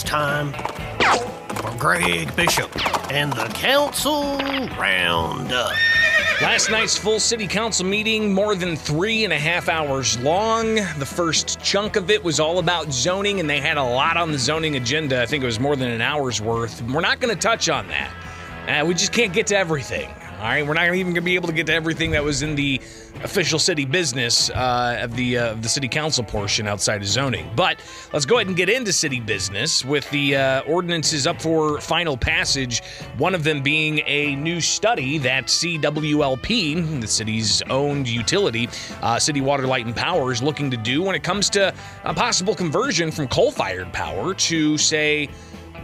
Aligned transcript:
it's 0.00 0.08
time 0.08 0.52
for 1.56 1.76
Greg 1.76 2.34
Bishop 2.36 2.70
and 3.12 3.32
the 3.32 3.46
Council 3.46 4.36
Roundup. 4.78 5.72
Last 6.40 6.70
night's 6.70 6.96
full 6.96 7.18
city 7.18 7.48
council 7.48 7.84
meeting, 7.84 8.32
more 8.32 8.54
than 8.54 8.76
three 8.76 9.24
and 9.24 9.32
a 9.32 9.38
half 9.38 9.68
hours 9.68 10.16
long. 10.20 10.76
The 10.76 11.06
first 11.06 11.60
chunk 11.60 11.96
of 11.96 12.12
it 12.12 12.22
was 12.22 12.38
all 12.38 12.60
about 12.60 12.92
zoning, 12.92 13.40
and 13.40 13.50
they 13.50 13.58
had 13.58 13.76
a 13.76 13.82
lot 13.82 14.16
on 14.16 14.30
the 14.30 14.38
zoning 14.38 14.76
agenda. 14.76 15.20
I 15.20 15.26
think 15.26 15.42
it 15.42 15.46
was 15.46 15.58
more 15.58 15.74
than 15.74 15.90
an 15.90 16.00
hour's 16.00 16.40
worth. 16.40 16.80
We're 16.82 17.00
not 17.00 17.18
going 17.18 17.34
to 17.34 17.40
touch 17.40 17.68
on 17.68 17.88
that. 17.88 18.12
Uh, 18.68 18.86
we 18.86 18.94
just 18.94 19.12
can't 19.12 19.32
get 19.32 19.48
to 19.48 19.56
everything. 19.56 20.08
All 20.38 20.44
right, 20.44 20.64
we're 20.64 20.74
not 20.74 20.84
even 20.94 21.06
going 21.06 21.14
to 21.16 21.20
be 21.20 21.34
able 21.34 21.48
to 21.48 21.52
get 21.52 21.66
to 21.66 21.74
everything 21.74 22.12
that 22.12 22.22
was 22.22 22.42
in 22.42 22.54
the 22.54 22.80
official 23.24 23.58
city 23.58 23.84
business 23.84 24.50
uh, 24.50 25.00
of 25.00 25.16
the 25.16 25.36
uh, 25.36 25.54
the 25.54 25.68
city 25.68 25.88
council 25.88 26.22
portion 26.22 26.68
outside 26.68 27.00
of 27.02 27.08
zoning. 27.08 27.50
But 27.56 27.80
let's 28.12 28.24
go 28.24 28.36
ahead 28.36 28.46
and 28.46 28.56
get 28.56 28.68
into 28.68 28.92
city 28.92 29.18
business 29.18 29.84
with 29.84 30.08
the 30.10 30.36
uh, 30.36 30.60
ordinances 30.62 31.26
up 31.26 31.42
for 31.42 31.80
final 31.80 32.16
passage. 32.16 32.84
One 33.16 33.34
of 33.34 33.42
them 33.42 33.64
being 33.64 34.00
a 34.06 34.36
new 34.36 34.60
study 34.60 35.18
that 35.18 35.46
CWLP, 35.46 37.00
the 37.00 37.08
city's 37.08 37.60
owned 37.62 38.06
utility, 38.06 38.68
uh, 39.02 39.18
City 39.18 39.40
Water, 39.40 39.66
Light, 39.66 39.86
and 39.86 39.96
Power, 39.96 40.30
is 40.30 40.40
looking 40.40 40.70
to 40.70 40.76
do 40.76 41.02
when 41.02 41.16
it 41.16 41.24
comes 41.24 41.50
to 41.50 41.74
a 42.04 42.14
possible 42.14 42.54
conversion 42.54 43.10
from 43.10 43.26
coal-fired 43.26 43.92
power 43.92 44.34
to 44.34 44.78
say 44.78 45.28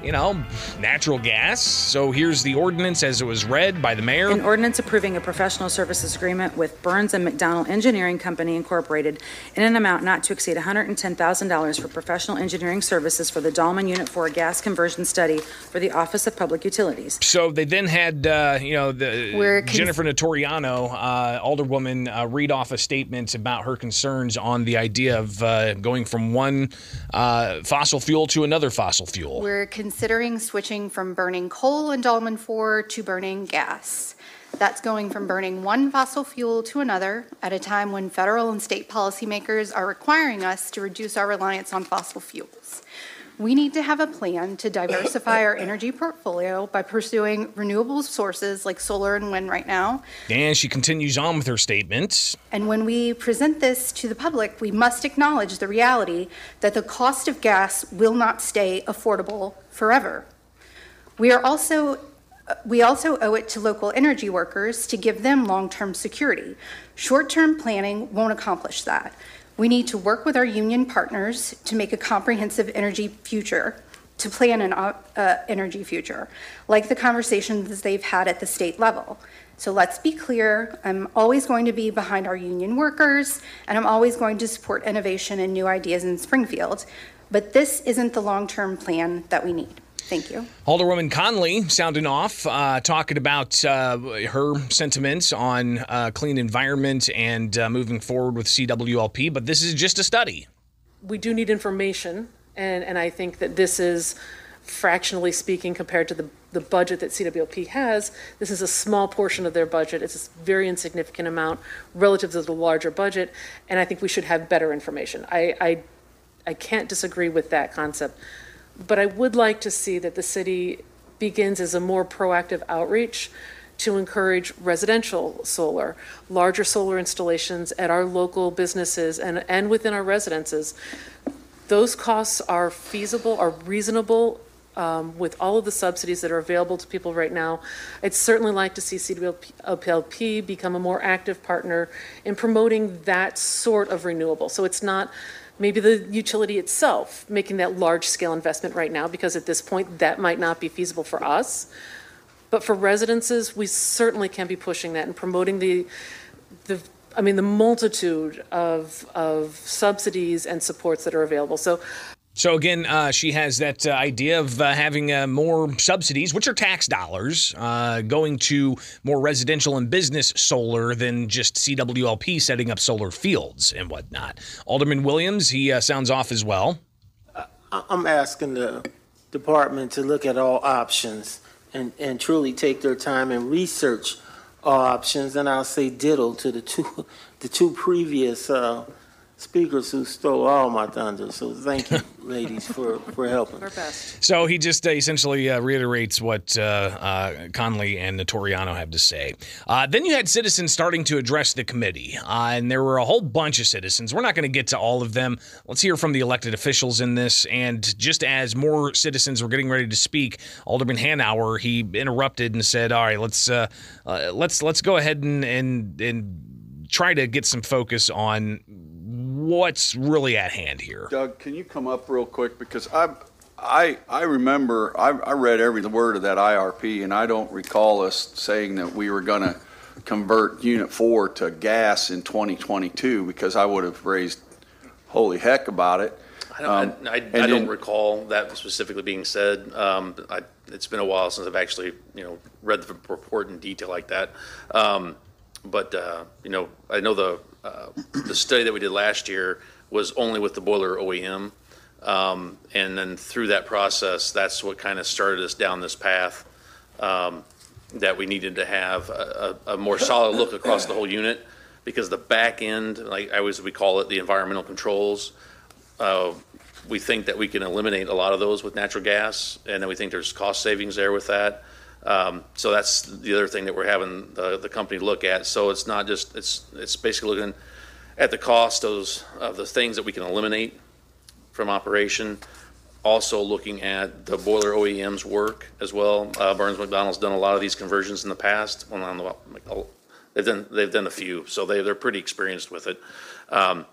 you 0.04 0.12
know, 0.12 0.44
natural 0.80 1.18
gas. 1.18 1.62
So 1.62 2.10
here's 2.12 2.42
the 2.42 2.54
ordinance 2.54 3.02
as 3.02 3.20
it 3.22 3.24
was 3.24 3.44
read 3.44 3.80
by 3.80 3.94
the 3.94 4.02
mayor. 4.02 4.30
An 4.30 4.40
ordinance 4.40 4.78
approving 4.78 5.16
a 5.16 5.20
professional 5.20 5.68
services 5.68 6.14
agreement 6.14 6.56
with 6.56 6.80
Burns 6.82 7.14
and 7.14 7.27
McDonnell 7.27 7.68
Engineering 7.68 8.18
Company 8.18 8.56
Incorporated 8.56 9.22
in 9.56 9.62
an 9.62 9.77
amount 9.77 10.02
not 10.04 10.22
to 10.24 10.32
exceed 10.32 10.56
$110,000 10.56 11.80
for 11.80 11.88
professional 11.88 12.36
engineering 12.36 12.82
services 12.82 13.30
for 13.30 13.40
the 13.40 13.50
Dallman 13.50 13.88
Unit 13.88 14.08
4 14.08 14.28
gas 14.30 14.61
conversion 14.61 15.05
study 15.05 15.38
for 15.38 15.80
the 15.80 15.91
Office 15.91 16.27
of 16.27 16.36
Public 16.36 16.64
Utilities. 16.64 17.18
So 17.22 17.50
they 17.50 17.64
then 17.64 17.86
had, 17.86 18.27
uh, 18.27 18.58
you 18.61 18.74
know, 18.74 18.92
the 18.92 19.34
We're 19.34 19.62
con- 19.62 19.74
Jennifer 19.74 20.05
Notariano, 20.05 20.91
uh, 20.92 21.41
alderwoman, 21.42 22.14
uh, 22.14 22.27
read 22.27 22.50
off 22.50 22.72
a 22.72 22.78
statement 22.78 23.34
about 23.34 23.64
her 23.64 23.77
concerns 23.77 24.36
on 24.36 24.64
the 24.64 24.77
idea 24.77 25.18
of 25.18 25.42
uh, 25.42 25.74
going 25.74 26.05
from 26.05 26.33
one 26.33 26.70
uh, 27.12 27.62
fossil 27.64 28.00
fuel 28.00 28.27
to 28.28 28.44
another 28.44 28.70
fossil 28.70 29.06
fuel. 29.06 29.41
We're 29.41 29.66
considering 29.95 30.41
switching 30.41 30.91
from 30.91 31.14
burning 31.14 31.48
coal 31.48 31.92
in 31.92 32.03
Dallman 32.03 32.37
4 32.37 32.83
to 32.83 33.03
burning 33.05 33.45
gas. 33.45 34.17
That's 34.59 34.81
going 34.81 35.09
from 35.09 35.28
burning 35.28 35.62
one 35.62 35.89
fossil 35.92 36.25
fuel 36.25 36.64
to 36.64 36.81
another 36.81 37.27
at 37.41 37.53
a 37.53 37.61
time 37.61 37.92
when 37.92 38.11
federal 38.11 38.51
and 38.51 38.61
state 38.61 38.89
policymakers 38.89 39.73
are 39.73 39.86
requiring 39.86 40.45
us 40.45 40.69
to 40.73 40.81
reduce 40.81 41.17
our 41.17 41.28
reliance 41.28 41.73
on 41.73 41.84
fossil 41.84 42.20
fuels. 42.20 42.83
We 43.36 43.56
need 43.56 43.74
to 43.74 43.82
have 43.82 43.98
a 43.98 44.06
plan 44.06 44.56
to 44.58 44.70
diversify 44.70 45.42
our 45.42 45.56
energy 45.56 45.90
portfolio 45.90 46.68
by 46.68 46.82
pursuing 46.82 47.52
renewable 47.56 48.04
sources 48.04 48.64
like 48.64 48.78
solar 48.78 49.16
and 49.16 49.32
wind 49.32 49.50
right 49.50 49.66
now. 49.66 50.04
And 50.30 50.56
she 50.56 50.68
continues 50.68 51.18
on 51.18 51.38
with 51.38 51.48
her 51.48 51.56
statement. 51.56 52.36
And 52.52 52.68
when 52.68 52.84
we 52.84 53.12
present 53.12 53.58
this 53.58 53.90
to 53.92 54.08
the 54.08 54.14
public, 54.14 54.60
we 54.60 54.70
must 54.70 55.05
acknowledge 55.05 55.58
the 55.58 55.66
reality 55.66 56.28
that 56.60 56.74
the 56.74 56.82
cost 56.82 57.27
of 57.27 57.40
gas 57.40 57.90
will 57.90 58.14
not 58.14 58.40
stay 58.40 58.84
affordable 58.86 59.55
forever. 59.68 60.27
We 61.18 61.32
are 61.32 61.44
also 61.44 61.98
we 62.66 62.82
also 62.82 63.16
owe 63.18 63.34
it 63.34 63.48
to 63.48 63.60
local 63.60 63.90
energy 63.96 64.28
workers 64.28 64.86
to 64.88 64.98
give 64.98 65.22
them 65.22 65.46
long-term 65.46 65.94
security. 65.94 66.56
Short-term 66.94 67.58
planning 67.58 68.12
won't 68.12 68.32
accomplish 68.32 68.82
that. 68.82 69.14
We 69.56 69.69
need 69.69 69.86
to 69.88 69.98
work 69.98 70.24
with 70.24 70.36
our 70.36 70.44
union 70.44 70.86
partners 70.86 71.55
to 71.64 71.77
make 71.77 71.92
a 71.92 71.97
comprehensive 71.97 72.70
energy 72.74 73.08
future, 73.08 73.83
to 74.19 74.28
plan 74.28 74.61
an 74.61 74.72
uh, 74.72 74.94
uh, 75.16 75.36
energy 75.48 75.84
future, 75.84 76.28
like 76.66 76.88
the 76.88 76.96
conversations 76.96 77.83
they've 77.83 78.02
had 78.02 78.27
at 78.27 78.40
the 78.40 78.46
state 78.46 78.80
level. 78.80 79.18
So 79.56 79.70
let's 79.70 79.98
be 79.98 80.12
clear, 80.12 80.80
I'm 80.84 81.06
always 81.14 81.46
going 81.46 81.67
to 81.67 81.73
be 81.73 81.90
behind 81.90 82.27
our 82.27 82.34
union 82.34 82.74
workers, 82.74 83.40
and 83.68 83.79
I'm 83.79 83.86
always 83.86 84.17
going 84.17 84.39
to 84.39 84.48
support 84.48 84.84
innovation 84.84 85.39
and 85.39 85.52
new 85.52 85.68
ideas 85.68 86.02
in 86.02 86.18
Springfield. 86.18 86.84
But 87.30 87.52
this 87.52 87.80
isn't 87.83 88.12
the 88.12 88.23
long-term 88.23 88.79
plan 88.79 89.24
that 89.29 89.45
we 89.45 89.52
need. 89.52 89.80
Thank 90.07 90.31
you. 90.31 90.47
Alderwoman 90.67 91.11
Conley 91.11 91.63
sounding 91.69 92.05
off, 92.07 92.47
uh, 92.47 92.81
talking 92.81 93.17
about 93.17 93.65
uh, 93.65 93.97
her 94.29 94.55
sentiments 94.69 95.33
on 95.33 95.79
uh, 95.79 96.11
clean 96.13 96.37
environment 96.37 97.09
and 97.15 97.57
uh, 97.57 97.70
moving 97.70 98.01
forward 98.01 98.37
with 98.37 98.47
CWLP, 98.47 99.33
but 99.33 99.47
this 99.47 99.63
is 99.63 99.73
just 99.73 99.98
a 99.98 100.05
study. 100.05 100.47
we 101.03 101.17
do 101.17 101.33
need 101.33 101.48
information, 101.48 102.29
and, 102.55 102.85
and 102.85 102.98
I 102.98 103.09
think 103.09 103.39
that 103.39 103.57
this 103.57 103.81
is, 103.81 104.15
fractionally 104.63 105.33
speaking, 105.33 105.75
compared 105.75 106.09
to 106.09 106.15
the, 106.15 106.29
the 106.53 106.61
budget 106.61 107.01
that 107.01 107.11
CWLP 107.11 107.69
has, 107.69 108.13
this 108.39 108.51
is 108.51 108.63
a 108.63 108.67
small 108.67 109.09
portion 109.09 109.45
of 109.47 109.53
their 109.53 109.67
budget. 109.67 110.03
It's 110.03 110.29
a 110.29 110.45
very 110.45 110.69
insignificant 110.69 111.29
amount 111.29 111.61
relative 111.95 112.33
to 112.33 112.42
the 112.42 112.53
larger 112.53 112.91
budget, 112.91 113.33
and 113.69 113.79
I 113.79 113.85
think 113.85 114.01
we 114.03 114.09
should 114.09 114.25
have 114.25 114.48
better 114.48 114.73
information. 114.73 115.27
I, 115.31 115.55
I, 115.61 115.83
I 116.47 116.55
can't 116.55 116.89
disagree 116.89 117.29
with 117.29 117.51
that 117.51 117.73
concept, 117.73 118.19
but 118.86 118.98
I 118.98 119.07
would 119.07 119.36
like 119.36 119.61
to 119.62 119.70
see 119.70 119.98
that 119.98 120.14
the 120.14 120.23
city 120.23 120.79
begins 121.18 121.61
as 121.61 121.74
a 121.74 121.80
more 121.80 122.05
proactive 122.05 122.62
outreach 122.68 123.30
to 123.79 123.96
encourage 123.96 124.52
residential 124.61 125.45
solar, 125.45 125.96
larger 126.30 126.64
solar 126.64 126.98
installations 126.98 127.73
at 127.73 127.90
our 127.90 128.05
local 128.05 128.50
businesses 128.50 129.19
and, 129.19 129.44
and 129.49 129.69
within 129.69 129.93
our 129.93 130.02
residences. 130.02 130.75
Those 131.69 131.96
costs 131.96 132.40
are 132.43 132.70
feasible, 132.70 133.38
are 133.38 133.50
reasonable 133.50 134.40
um, 134.76 135.19
with 135.19 135.37
all 135.41 135.56
of 135.56 135.64
the 135.64 135.70
subsidies 135.70 136.20
that 136.20 136.31
are 136.31 136.38
available 136.38 136.76
to 136.76 136.87
people 136.87 137.14
right 137.14 137.32
now. 137.32 137.61
I'd 138.02 138.14
certainly 138.14 138.52
like 138.52 138.75
to 138.75 138.81
see 138.81 138.96
CWLP 138.96 140.46
become 140.46 140.75
a 140.75 140.81
more 140.81 141.02
active 141.02 141.43
partner 141.43 141.88
in 142.25 142.35
promoting 142.35 143.02
that 143.05 143.38
sort 143.38 143.88
of 143.88 144.05
renewable. 144.05 144.49
So 144.49 144.64
it's 144.64 144.82
not 144.82 145.11
maybe 145.59 145.81
the 145.81 146.06
utility 146.11 146.59
itself 146.59 147.25
making 147.29 147.59
that 147.59 147.79
large 147.79 148.06
scale 148.06 148.32
investment 148.32 148.75
right 148.75 148.91
now, 148.91 149.06
because 149.09 149.37
at 149.37 149.47
this 149.47 149.62
point, 149.62 149.99
that 149.99 150.19
might 150.19 150.38
not 150.38 150.61
be 150.61 150.69
feasible 150.69 151.05
for 151.05 151.23
us. 151.23 151.67
But 152.50 152.62
for 152.62 152.75
residences, 152.75 153.56
we 153.56 153.67
certainly 153.67 154.29
can 154.29 154.47
be 154.47 154.56
pushing 154.56 154.93
that 154.93 155.06
and 155.06 155.17
promoting 155.17 155.59
the, 155.59 155.87
the, 156.65 156.81
I 157.17 157.20
mean, 157.20 157.37
the 157.37 157.43
multitude 157.43 158.44
of, 158.53 159.09
of 159.15 159.56
subsidies 159.56 160.47
and 160.47 160.62
supports 160.62 161.05
that 161.05 161.15
are 161.15 161.23
available. 161.23 161.56
So 161.56 161.81
So 162.37 162.56
again, 162.56 162.84
uh, 162.84 163.12
she 163.12 163.31
has 163.31 163.58
that 163.58 163.87
uh, 163.87 163.90
idea 163.90 164.40
of 164.40 164.61
uh, 164.61 164.72
having 164.72 165.12
uh, 165.12 165.28
more 165.28 165.78
subsidies, 165.78 166.34
which 166.34 166.49
are 166.49 166.52
tax 166.52 166.88
dollars, 166.88 167.55
uh, 167.56 168.02
going 168.02 168.38
to 168.40 168.76
more 169.05 169.20
residential 169.20 169.76
and 169.76 169.88
business 169.88 170.32
solar 170.34 170.96
than 170.96 171.28
just 171.28 171.55
CWLP 171.55 172.43
setting 172.43 172.73
up 172.73 172.81
solar 172.81 173.12
fields 173.12 173.73
and 173.73 173.88
whatnot. 173.88 174.40
Alderman 174.67 175.05
Williams, 175.05 175.50
he 175.50 175.70
uh, 175.70 175.81
sounds 175.81 176.11
off 176.11 176.32
as 176.32 176.44
well. 176.44 176.81
I'm 177.70 178.06
asking 178.06 178.55
the 178.55 178.84
department 179.31 179.93
to 179.93 180.02
look 180.02 180.26
at 180.26 180.37
all 180.37 180.58
options 180.64 181.40
and, 181.73 181.93
and 182.00 182.20
truly 182.20 182.52
take 182.52 182.81
their 182.81 182.96
time 182.96 183.31
and 183.31 183.49
research 183.49 184.17
all 184.64 184.81
options. 184.81 185.37
And 185.37 185.49
I'll 185.49 185.62
say 185.62 185.88
diddle 185.88 186.34
to 186.37 186.50
the 186.50 186.62
two, 186.62 187.06
the 187.40 187.49
two 187.49 187.70
previous, 187.70 188.50
speakers 189.44 189.90
who 189.90 190.05
stole 190.05 190.46
all 190.46 190.70
my 190.70 190.87
thunder. 190.87 191.31
So 191.31 191.55
thank 191.55 191.90
you, 191.90 191.99
ladies, 192.22 192.66
for, 192.66 192.99
for 192.99 193.28
helping. 193.28 193.62
our 193.62 193.70
best. 193.70 194.25
So 194.25 194.46
he 194.46 194.58
just 194.58 194.87
uh, 194.87 194.90
essentially 194.90 195.50
uh, 195.50 195.60
reiterates 195.60 196.20
what 196.20 196.56
uh, 196.58 196.62
uh, 196.62 197.49
Conley 197.52 197.99
and 197.99 198.19
Notariano 198.19 198.75
have 198.75 198.90
to 198.90 198.99
say. 198.99 199.34
Uh, 199.69 199.87
then 199.87 200.05
you 200.05 200.14
had 200.14 200.28
citizens 200.28 200.72
starting 200.72 201.05
to 201.05 201.19
address 201.19 201.52
the 201.52 201.62
committee, 201.62 202.19
uh, 202.25 202.52
and 202.55 202.70
there 202.70 202.82
were 202.82 202.96
a 202.96 203.05
whole 203.05 203.20
bunch 203.20 203.60
of 203.60 203.66
citizens. 203.66 204.14
We're 204.14 204.22
not 204.22 204.34
going 204.34 204.44
to 204.44 204.49
get 204.49 204.66
to 204.69 204.78
all 204.78 205.02
of 205.02 205.12
them. 205.12 205.38
Let's 205.66 205.82
hear 205.82 205.97
from 205.97 206.12
the 206.12 206.20
elected 206.20 206.55
officials 206.55 207.00
in 207.00 207.14
this. 207.14 207.44
And 207.47 207.97
just 207.99 208.25
as 208.25 208.56
more 208.56 208.94
citizens 208.94 209.43
were 209.43 209.49
getting 209.49 209.69
ready 209.69 209.87
to 209.87 209.97
speak, 209.97 210.38
Alderman 210.67 210.97
Hanauer 210.97 211.61
he 211.61 211.81
interrupted 211.93 212.55
and 212.55 212.64
said, 212.64 212.93
"All 212.93 213.05
right, 213.05 213.20
let's 213.20 213.50
uh, 213.50 213.69
uh, 214.06 214.32
let's 214.32 214.62
let's 214.62 214.81
go 214.81 214.97
ahead 214.97 215.23
and 215.23 215.44
and 215.44 216.00
and 216.00 216.88
try 216.88 217.12
to 217.12 217.26
get 217.26 217.44
some 217.44 217.62
focus 217.62 218.08
on." 218.08 218.61
What's 219.49 219.94
really 219.94 220.38
at 220.38 220.52
hand 220.52 220.81
here? 220.81 221.06
Doug, 221.11 221.38
can 221.38 221.55
you 221.55 221.64
come 221.64 221.87
up 221.87 222.08
real 222.08 222.25
quick? 222.25 222.58
Because 222.58 222.91
I, 222.94 223.11
I, 223.58 223.99
I 224.08 224.23
remember, 224.23 224.99
I, 224.99 225.11
I 225.11 225.32
read 225.32 225.61
every 225.61 225.82
word 225.82 226.17
of 226.17 226.23
that 226.23 226.38
IRP, 226.38 227.05
and 227.05 227.12
I 227.12 227.26
don't 227.26 227.50
recall 227.52 228.00
us 228.02 228.32
saying 228.35 228.76
that 228.76 228.93
we 228.94 229.11
were 229.11 229.20
going 229.20 229.43
to 229.43 229.55
convert 230.06 230.64
Unit 230.64 230.91
4 230.91 231.29
to 231.31 231.50
gas 231.50 232.11
in 232.11 232.23
2022, 232.23 233.26
because 233.26 233.55
I 233.55 233.67
would 233.67 233.85
have 233.85 234.06
raised 234.06 234.41
holy 235.08 235.38
heck 235.38 235.69
about 235.69 236.00
it. 236.00 236.19
I 236.58 236.62
don't, 236.62 237.06
I, 237.06 237.11
I, 237.11 237.17
Um, 237.19 237.25
I 237.35 237.47
don't 237.47 237.50
then- 237.50 237.67
recall 237.69 238.25
that 238.26 238.56
specifically 238.56 239.02
being 239.02 239.26
said. 239.26 239.70
Um, 239.75 240.14
I, 240.31 240.40
it's 240.69 240.87
been 240.87 241.00
a 241.00 241.05
while 241.05 241.31
since 241.31 241.47
I've 241.47 241.55
actually, 241.56 241.93
you 242.14 242.25
know, 242.25 242.38
read 242.62 242.81
the 242.82 242.94
report 243.08 243.50
in 243.50 243.58
detail 243.58 243.90
like 243.90 244.08
that. 244.08 244.31
Um, 244.70 245.17
but, 245.67 245.94
uh, 245.94 246.25
you 246.43 246.50
know, 246.50 246.69
I 246.88 247.00
know 247.00 247.12
the, 247.12 247.40
uh, 247.64 247.87
the 248.12 248.34
study 248.34 248.64
that 248.64 248.72
we 248.72 248.81
did 248.81 248.90
last 248.90 249.28
year 249.28 249.61
was 249.90 250.12
only 250.12 250.38
with 250.38 250.55
the 250.55 250.61
boiler 250.61 250.96
OEM. 250.96 251.50
Um, 252.02 252.58
and 252.75 252.96
then 252.99 253.16
through 253.16 253.49
that 253.49 253.64
process, 253.64 254.31
that's 254.31 254.62
what 254.62 254.76
kind 254.76 254.99
of 254.99 255.06
started 255.06 255.43
us 255.43 255.55
down 255.55 255.81
this 255.81 255.96
path 255.96 256.44
um, 257.00 257.44
that 257.94 258.19
we 258.19 258.26
needed 258.26 258.56
to 258.56 258.66
have 258.66 259.08
a, 259.08 259.56
a, 259.66 259.75
a 259.75 259.76
more 259.78 259.99
solid 259.99 260.37
look 260.37 260.52
across 260.52 260.84
the 260.84 260.93
whole 260.93 261.11
unit 261.11 261.46
because 261.84 262.11
the 262.11 262.19
back 262.19 262.61
end, 262.61 262.99
like 262.99 263.32
I 263.32 263.38
always 263.38 263.61
we 263.61 263.72
call 263.72 264.00
it, 264.00 264.08
the 264.08 264.19
environmental 264.19 264.62
controls. 264.62 265.32
Uh, 265.99 266.34
we 266.88 266.99
think 266.99 267.26
that 267.26 267.38
we 267.38 267.49
can 267.49 267.62
eliminate 267.62 268.08
a 268.08 268.14
lot 268.14 268.34
of 268.34 268.40
those 268.40 268.62
with 268.62 268.75
natural 268.75 269.02
gas, 269.02 269.58
and 269.66 269.82
then 269.82 269.88
we 269.88 269.94
think 269.94 270.11
there's 270.11 270.32
cost 270.32 270.62
savings 270.62 270.96
there 270.96 271.12
with 271.12 271.28
that. 271.28 271.64
Um, 272.05 272.45
so 272.55 272.71
that's 272.71 273.03
the 273.03 273.35
other 273.35 273.49
thing 273.49 273.65
that 273.65 273.75
we're 273.75 273.87
having 273.87 274.29
the, 274.35 274.59
the 274.59 274.69
company 274.69 275.01
look 275.01 275.25
at. 275.25 275.47
So 275.47 275.71
it's 275.71 275.87
not 275.87 276.06
just 276.06 276.37
it's 276.37 276.67
it's 276.75 276.97
basically 276.97 277.37
looking 277.37 277.55
at 278.19 278.31
the 278.31 278.39
cost 278.39 278.85
of 278.85 279.09
of 279.41 279.56
the 279.56 279.67
things 279.67 279.97
that 279.97 280.05
we 280.05 280.12
can 280.12 280.23
eliminate 280.23 280.79
from 281.53 281.71
operation. 281.71 282.39
Also 283.03 283.41
looking 283.43 283.83
at 283.83 284.27
the 284.27 284.39
boiler 284.39 284.73
OEM's 284.73 285.27
work 285.27 285.71
as 285.81 285.93
well. 285.93 286.33
Uh, 286.39 286.55
Burns 286.55 286.79
McDonnell's 286.79 287.19
done 287.19 287.33
a 287.33 287.39
lot 287.39 287.55
of 287.55 287.61
these 287.61 287.75
conversions 287.75 288.25
in 288.25 288.31
the 288.31 288.37
past. 288.37 288.87
Well, 288.91 289.03
on 289.03 289.19
the, 289.19 289.87
they've 290.33 290.45
done 290.45 290.67
they've 290.71 290.93
done 290.93 291.07
a 291.07 291.11
few, 291.11 291.47
so 291.47 291.65
they 291.65 291.83
they're 291.83 291.95
pretty 291.95 292.19
experienced 292.19 292.71
with 292.71 292.87
it. 292.87 293.00
Um, 293.49 293.87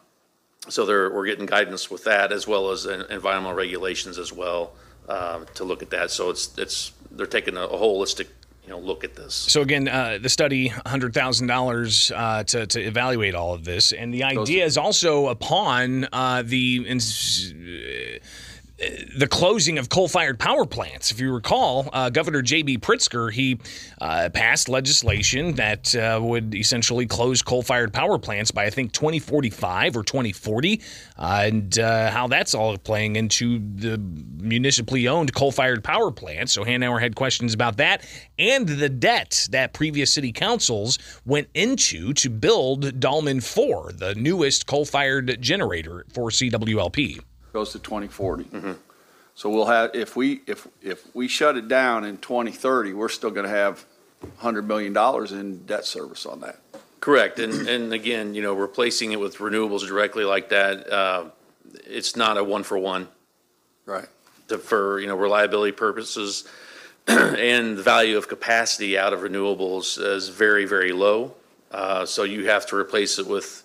so 0.69 0.85
we're 0.85 1.25
getting 1.25 1.45
guidance 1.45 1.89
with 1.89 2.03
that 2.03 2.31
as 2.31 2.47
well 2.47 2.69
as 2.69 2.85
en- 2.85 3.05
environmental 3.09 3.55
regulations 3.55 4.19
as 4.19 4.31
well 4.31 4.73
uh, 5.07 5.45
to 5.55 5.63
look 5.63 5.81
at 5.81 5.89
that. 5.91 6.11
So 6.11 6.29
it's 6.29 6.57
it's 6.57 6.91
they're 7.11 7.25
taking 7.25 7.57
a, 7.57 7.67
holistic 7.67 8.27
you 8.63 8.69
know 8.69 8.79
look 8.79 9.03
at 9.03 9.15
this. 9.15 9.33
So 9.33 9.61
again, 9.61 9.87
uh, 9.87 10.19
the 10.21 10.29
study, 10.29 10.67
hundred 10.67 11.13
thousand 11.13 11.49
uh, 11.49 11.53
dollars 11.53 12.07
to 12.07 12.65
to 12.67 12.81
evaluate 12.81 13.35
all 13.35 13.53
of 13.53 13.65
this, 13.65 13.91
and 13.91 14.13
the 14.13 14.23
idea 14.23 14.65
is 14.65 14.77
also 14.77 15.27
upon 15.27 16.07
uh, 16.11 16.43
the. 16.45 16.85
ins- 16.87 17.53
the 19.15 19.27
closing 19.27 19.77
of 19.77 19.89
coal-fired 19.89 20.39
power 20.39 20.65
plants. 20.65 21.11
If 21.11 21.19
you 21.19 21.33
recall, 21.33 21.89
uh, 21.93 22.09
Governor 22.09 22.41
J.B. 22.41 22.79
Pritzker 22.79 23.31
he 23.31 23.59
uh, 23.99 24.29
passed 24.33 24.69
legislation 24.69 25.53
that 25.55 25.93
uh, 25.95 26.19
would 26.21 26.55
essentially 26.55 27.05
close 27.05 27.41
coal-fired 27.41 27.93
power 27.93 28.17
plants 28.17 28.51
by 28.51 28.65
I 28.65 28.69
think 28.69 28.91
2045 28.93 29.97
or 29.97 30.03
2040, 30.03 30.81
uh, 31.17 31.41
and 31.43 31.79
uh, 31.79 32.11
how 32.11 32.27
that's 32.27 32.53
all 32.53 32.77
playing 32.77 33.15
into 33.15 33.59
the 33.75 33.97
municipally 33.97 35.07
owned 35.07 35.33
coal-fired 35.35 35.83
power 35.83 36.11
plants. 36.11 36.53
So 36.53 36.63
Hanauer 36.63 36.99
had 37.01 37.15
questions 37.15 37.53
about 37.53 37.77
that 37.77 38.05
and 38.39 38.67
the 38.67 38.89
debt 38.89 39.47
that 39.51 39.73
previous 39.73 40.11
city 40.11 40.31
councils 40.31 40.97
went 41.25 41.47
into 41.53 42.13
to 42.13 42.29
build 42.29 42.99
Dallman 42.99 43.43
4, 43.43 43.93
the 43.93 44.15
newest 44.15 44.65
coal-fired 44.65 45.41
generator 45.41 46.05
for 46.13 46.29
CWLP. 46.29 47.21
Goes 47.53 47.71
to 47.71 47.79
2040. 47.79 48.75
So 49.35 49.49
we'll 49.49 49.65
have, 49.67 49.91
if 49.95 50.15
we, 50.15 50.41
if, 50.45 50.67
if 50.81 51.13
we 51.15 51.27
shut 51.27 51.57
it 51.57 51.67
down 51.67 52.03
in 52.03 52.17
2030, 52.17 52.93
we're 52.93 53.09
still 53.09 53.31
going 53.31 53.45
to 53.45 53.49
have 53.49 53.85
$100 54.41 54.65
million 54.65 54.95
in 55.33 55.65
debt 55.65 55.85
service 55.85 56.25
on 56.25 56.41
that. 56.41 56.59
Correct, 56.99 57.39
and 57.39 57.67
and 57.67 57.93
again, 57.93 58.35
you 58.35 58.43
know, 58.43 58.53
replacing 58.53 59.11
it 59.11 59.19
with 59.19 59.37
renewables 59.37 59.87
directly 59.87 60.23
like 60.23 60.49
that, 60.49 60.87
uh, 60.87 61.25
it's 61.87 62.15
not 62.15 62.37
a 62.37 62.43
one 62.43 62.61
for 62.61 62.77
one. 62.77 63.07
Right. 63.87 64.05
to, 64.49 64.59
for, 64.59 64.99
you 64.99 65.07
know, 65.07 65.15
reliability 65.15 65.71
purposes. 65.71 66.47
And 67.07 67.77
the 67.77 67.83
value 67.83 68.15
of 68.17 68.27
capacity 68.27 68.95
out 68.97 69.11
of 69.11 69.21
renewables 69.21 69.99
is 69.99 70.29
very, 70.29 70.65
very 70.65 70.91
low. 70.91 71.33
Uh, 71.71 72.05
so 72.05 72.23
you 72.23 72.45
have 72.45 72.67
to 72.67 72.75
replace 72.75 73.17
it 73.17 73.25
with, 73.25 73.63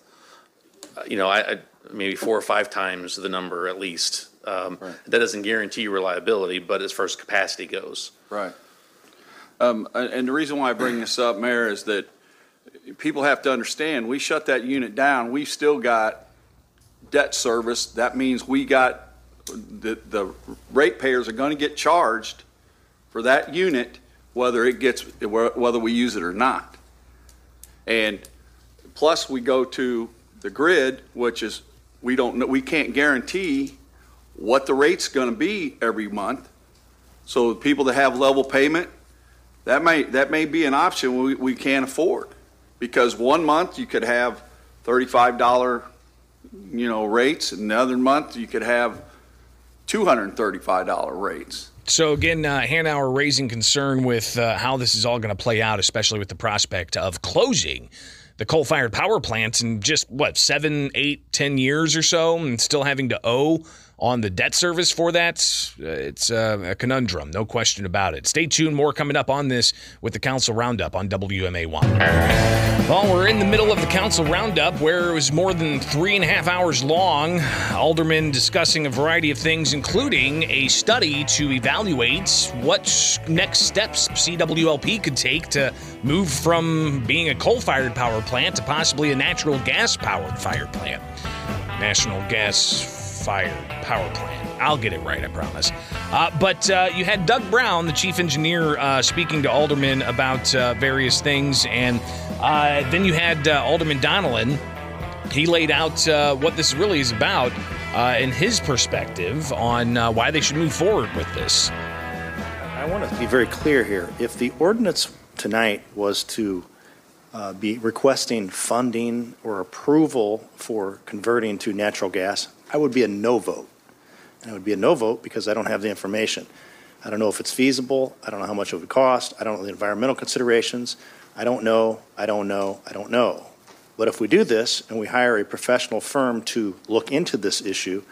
uh, 0.97 1.03
you 1.07 1.17
know, 1.17 1.27
I, 1.29 1.51
I, 1.51 1.59
maybe 1.91 2.15
four 2.15 2.37
or 2.37 2.41
five 2.41 2.69
times 2.69 3.15
the 3.15 3.29
number 3.29 3.67
at 3.67 3.79
least. 3.79 4.27
Um, 4.45 4.77
Right. 4.79 4.95
that 5.07 5.19
doesn't 5.19 5.41
guarantee 5.41 5.87
reliability, 5.87 6.59
but 6.59 6.81
as 6.81 6.91
far 6.91 7.05
as 7.05 7.15
capacity 7.15 7.65
goes. 7.65 8.11
Right. 8.29 8.53
Um, 9.59 9.87
and, 9.93 10.13
and 10.13 10.27
the 10.27 10.31
reason 10.31 10.57
why 10.57 10.69
I 10.69 10.73
bring 10.73 10.99
this 10.99 11.19
up, 11.19 11.37
Mayor, 11.37 11.67
is 11.67 11.83
that 11.83 12.07
people 12.97 13.23
have 13.23 13.41
to 13.41 13.51
understand, 13.51 14.07
we 14.07 14.19
shut 14.19 14.45
that 14.45 14.63
unit 14.63 14.95
down, 14.95 15.31
we've 15.31 15.49
still 15.49 15.79
got 15.79 16.27
debt 17.11 17.35
service. 17.35 17.87
That 17.87 18.15
means 18.15 18.47
we 18.47 18.63
got, 18.65 19.09
the, 19.45 19.97
the 20.09 20.33
ratepayers 20.71 21.27
are 21.27 21.33
gonna 21.33 21.55
get 21.55 21.75
charged 21.75 22.43
for 23.09 23.21
that 23.23 23.53
unit, 23.53 23.99
whether 24.33 24.63
it 24.65 24.79
gets, 24.79 25.01
whether 25.21 25.79
we 25.79 25.91
use 25.91 26.15
it 26.15 26.23
or 26.23 26.33
not. 26.33 26.75
And 27.85 28.19
plus, 28.93 29.29
we 29.29 29.41
go 29.41 29.63
to 29.65 30.09
the 30.41 30.49
grid, 30.49 31.01
which 31.13 31.41
is, 31.43 31.63
we 32.07 32.15
don't 32.15 32.37
know, 32.37 32.47
we 32.47 32.61
can't 32.61 32.93
guarantee 32.93 33.75
what 34.35 34.65
the 34.65 34.73
rate's 34.73 35.09
gonna 35.09 35.39
be 35.49 35.77
every 35.81 36.07
month. 36.07 36.47
So 37.25 37.53
people 37.53 37.83
that 37.85 37.95
have 37.95 38.17
level 38.17 38.43
payment, 38.43 38.89
that 39.65 39.83
may, 39.83 40.03
that 40.03 40.31
may 40.31 40.45
be 40.45 40.63
an 40.65 40.73
option 40.73 41.21
we, 41.21 41.35
we 41.35 41.53
can't 41.53 41.83
afford. 41.83 42.29
Because 42.79 43.17
one 43.17 43.43
month 43.43 43.77
you 43.77 43.85
could 43.85 44.03
have 44.03 44.41
thirty-five 44.83 45.37
dollar, 45.37 45.83
you 46.71 46.87
know, 46.87 47.05
rates, 47.05 47.51
and 47.51 47.71
the 47.71 47.75
other 47.75 47.97
month 47.97 48.37
you 48.37 48.47
could 48.47 48.61
have 48.61 49.01
two 49.87 50.05
hundred 50.05 50.37
thirty-five 50.37 50.85
dollar 50.85 51.15
rates. 51.15 51.71
So 51.85 52.13
again, 52.13 52.45
uh, 52.45 52.61
Hanauer 52.61 53.11
raising 53.11 53.49
concern 53.49 54.03
with 54.03 54.37
uh, 54.37 54.57
how 54.57 54.77
this 54.77 54.93
is 54.93 55.05
all 55.05 55.19
going 55.19 55.35
to 55.35 55.43
play 55.43 55.59
out, 55.59 55.79
especially 55.79 56.19
with 56.19 56.29
the 56.29 56.35
prospect 56.35 56.95
of 56.95 57.21
closing 57.21 57.89
the 58.37 58.45
coal-fired 58.45 58.93
power 58.93 59.19
plants 59.19 59.61
in 59.61 59.81
just 59.81 60.09
what 60.09 60.37
seven, 60.37 60.89
eight, 60.95 61.31
ten 61.31 61.57
years 61.57 61.95
or 61.95 62.03
so, 62.03 62.37
and 62.37 62.59
still 62.59 62.83
having 62.83 63.09
to 63.09 63.19
owe 63.23 63.63
on 63.99 64.21
the 64.21 64.29
debt 64.29 64.53
service 64.53 64.91
for 64.91 65.11
that. 65.11 65.39
Uh, 65.81 65.87
it's 65.87 66.29
uh, 66.29 66.59
a 66.63 66.75
conundrum, 66.75 67.31
no 67.31 67.45
question 67.45 67.85
about 67.85 68.13
it. 68.13 68.27
Stay 68.27 68.45
tuned, 68.45 68.75
more 68.75 68.93
coming 68.93 69.15
up 69.15 69.29
on 69.29 69.47
this 69.47 69.73
with 70.01 70.13
the 70.13 70.19
Council 70.19 70.53
Roundup 70.53 70.95
on 70.95 71.09
WMAY. 71.09 71.67
Well, 72.87 73.13
we're 73.13 73.27
in 73.27 73.37
the 73.37 73.45
middle 73.45 73.69
of 73.69 73.81
the 73.81 73.87
council 73.87 74.23
roundup 74.23 74.79
where 74.79 75.09
it 75.09 75.13
was 75.13 75.29
more 75.33 75.53
than 75.53 75.77
three 75.77 76.15
and 76.15 76.23
a 76.23 76.27
half 76.27 76.47
hours 76.47 76.81
long. 76.81 77.41
Aldermen 77.73 78.31
discussing 78.31 78.85
a 78.85 78.89
variety 78.89 79.29
of 79.29 79.37
things, 79.37 79.73
including 79.73 80.43
a 80.43 80.69
study 80.69 81.25
to 81.25 81.51
evaluate 81.51 82.49
what 82.61 83.19
next 83.27 83.63
steps 83.63 84.07
CWLP 84.07 85.03
could 85.03 85.17
take 85.17 85.49
to 85.49 85.73
move 86.01 86.29
from 86.29 87.03
being 87.05 87.27
a 87.27 87.35
coal 87.35 87.59
fired 87.59 87.93
power 87.93 88.21
plant 88.21 88.55
to 88.55 88.61
possibly 88.61 89.11
a 89.11 89.15
natural 89.17 89.59
gas 89.65 89.97
powered 89.97 90.39
fire 90.39 90.67
plant. 90.67 91.03
National 91.81 92.21
Gas 92.29 93.06
Power 93.27 94.09
Plant. 94.13 94.61
I'll 94.61 94.77
get 94.77 94.93
it 94.93 94.99
right, 94.99 95.23
I 95.23 95.27
promise. 95.27 95.71
Uh, 96.11 96.31
but 96.39 96.69
uh, 96.69 96.89
you 96.95 97.05
had 97.05 97.25
Doug 97.25 97.49
Brown, 97.51 97.85
the 97.85 97.91
chief 97.91 98.19
engineer, 98.19 98.77
uh, 98.77 99.01
speaking 99.01 99.43
to 99.43 99.51
aldermen 99.51 100.01
about 100.03 100.53
uh, 100.55 100.73
various 100.75 101.21
things, 101.21 101.65
and 101.69 101.99
uh, 102.39 102.89
then 102.89 103.05
you 103.05 103.13
had 103.13 103.47
uh, 103.47 103.63
Alderman 103.63 103.99
Donelan. 103.99 104.57
He 105.31 105.45
laid 105.45 105.71
out 105.71 105.99
what 106.39 106.55
this 106.55 106.73
really 106.73 107.01
is 107.01 107.11
about 107.11 107.51
in 108.19 108.31
his 108.31 108.61
perspective 108.61 109.51
on 109.51 109.95
why 110.15 110.31
they 110.31 110.39
should 110.39 110.55
move 110.55 110.73
forward 110.73 111.13
with 111.15 111.31
this. 111.35 111.69
I 111.69 112.85
want 112.89 113.09
to 113.09 113.19
be 113.19 113.25
very 113.25 113.47
clear 113.47 113.83
here. 113.83 114.09
If 114.19 114.37
the 114.37 114.53
ordinance 114.59 115.13
tonight 115.35 115.83
was 115.95 116.23
to 116.23 116.63
uh, 117.33 117.53
be 117.53 117.77
requesting 117.77 118.49
funding 118.49 119.35
or 119.43 119.59
approval 119.59 120.49
for 120.55 120.99
converting 121.05 121.57
to 121.59 121.73
natural 121.73 122.09
gas, 122.09 122.47
I 122.71 122.77
would 122.77 122.93
be 122.93 123.03
a 123.03 123.07
no 123.07 123.39
vote. 123.39 123.69
And 124.41 124.51
it 124.51 124.53
would 124.53 124.65
be 124.65 124.73
a 124.73 124.77
no 124.77 124.95
vote 124.95 125.23
because 125.23 125.47
I 125.47 125.53
don't 125.53 125.67
have 125.67 125.81
the 125.81 125.89
information. 125.89 126.47
I 127.03 127.09
don't 127.09 127.19
know 127.19 127.29
if 127.29 127.39
it's 127.39 127.53
feasible. 127.53 128.15
I 128.25 128.29
don't 128.29 128.39
know 128.39 128.45
how 128.45 128.53
much 128.53 128.73
it 128.73 128.77
would 128.77 128.89
cost. 128.89 129.33
I 129.39 129.43
don't 129.43 129.57
know 129.57 129.63
the 129.63 129.69
environmental 129.69 130.15
considerations. 130.15 130.97
I 131.35 131.43
don't 131.43 131.63
know. 131.63 132.01
I 132.17 132.25
don't 132.25 132.47
know. 132.47 132.81
I 132.85 132.93
don't 132.93 133.11
know. 133.11 133.45
But 133.97 134.07
if 134.07 134.19
we 134.21 134.27
do 134.27 134.43
this 134.43 134.83
and 134.89 134.99
we 134.99 135.07
hire 135.07 135.37
a 135.37 135.45
professional 135.45 136.01
firm 136.01 136.41
to 136.43 136.75
look 136.87 137.11
into 137.11 137.37
this 137.37 137.61
issue, 137.61 138.03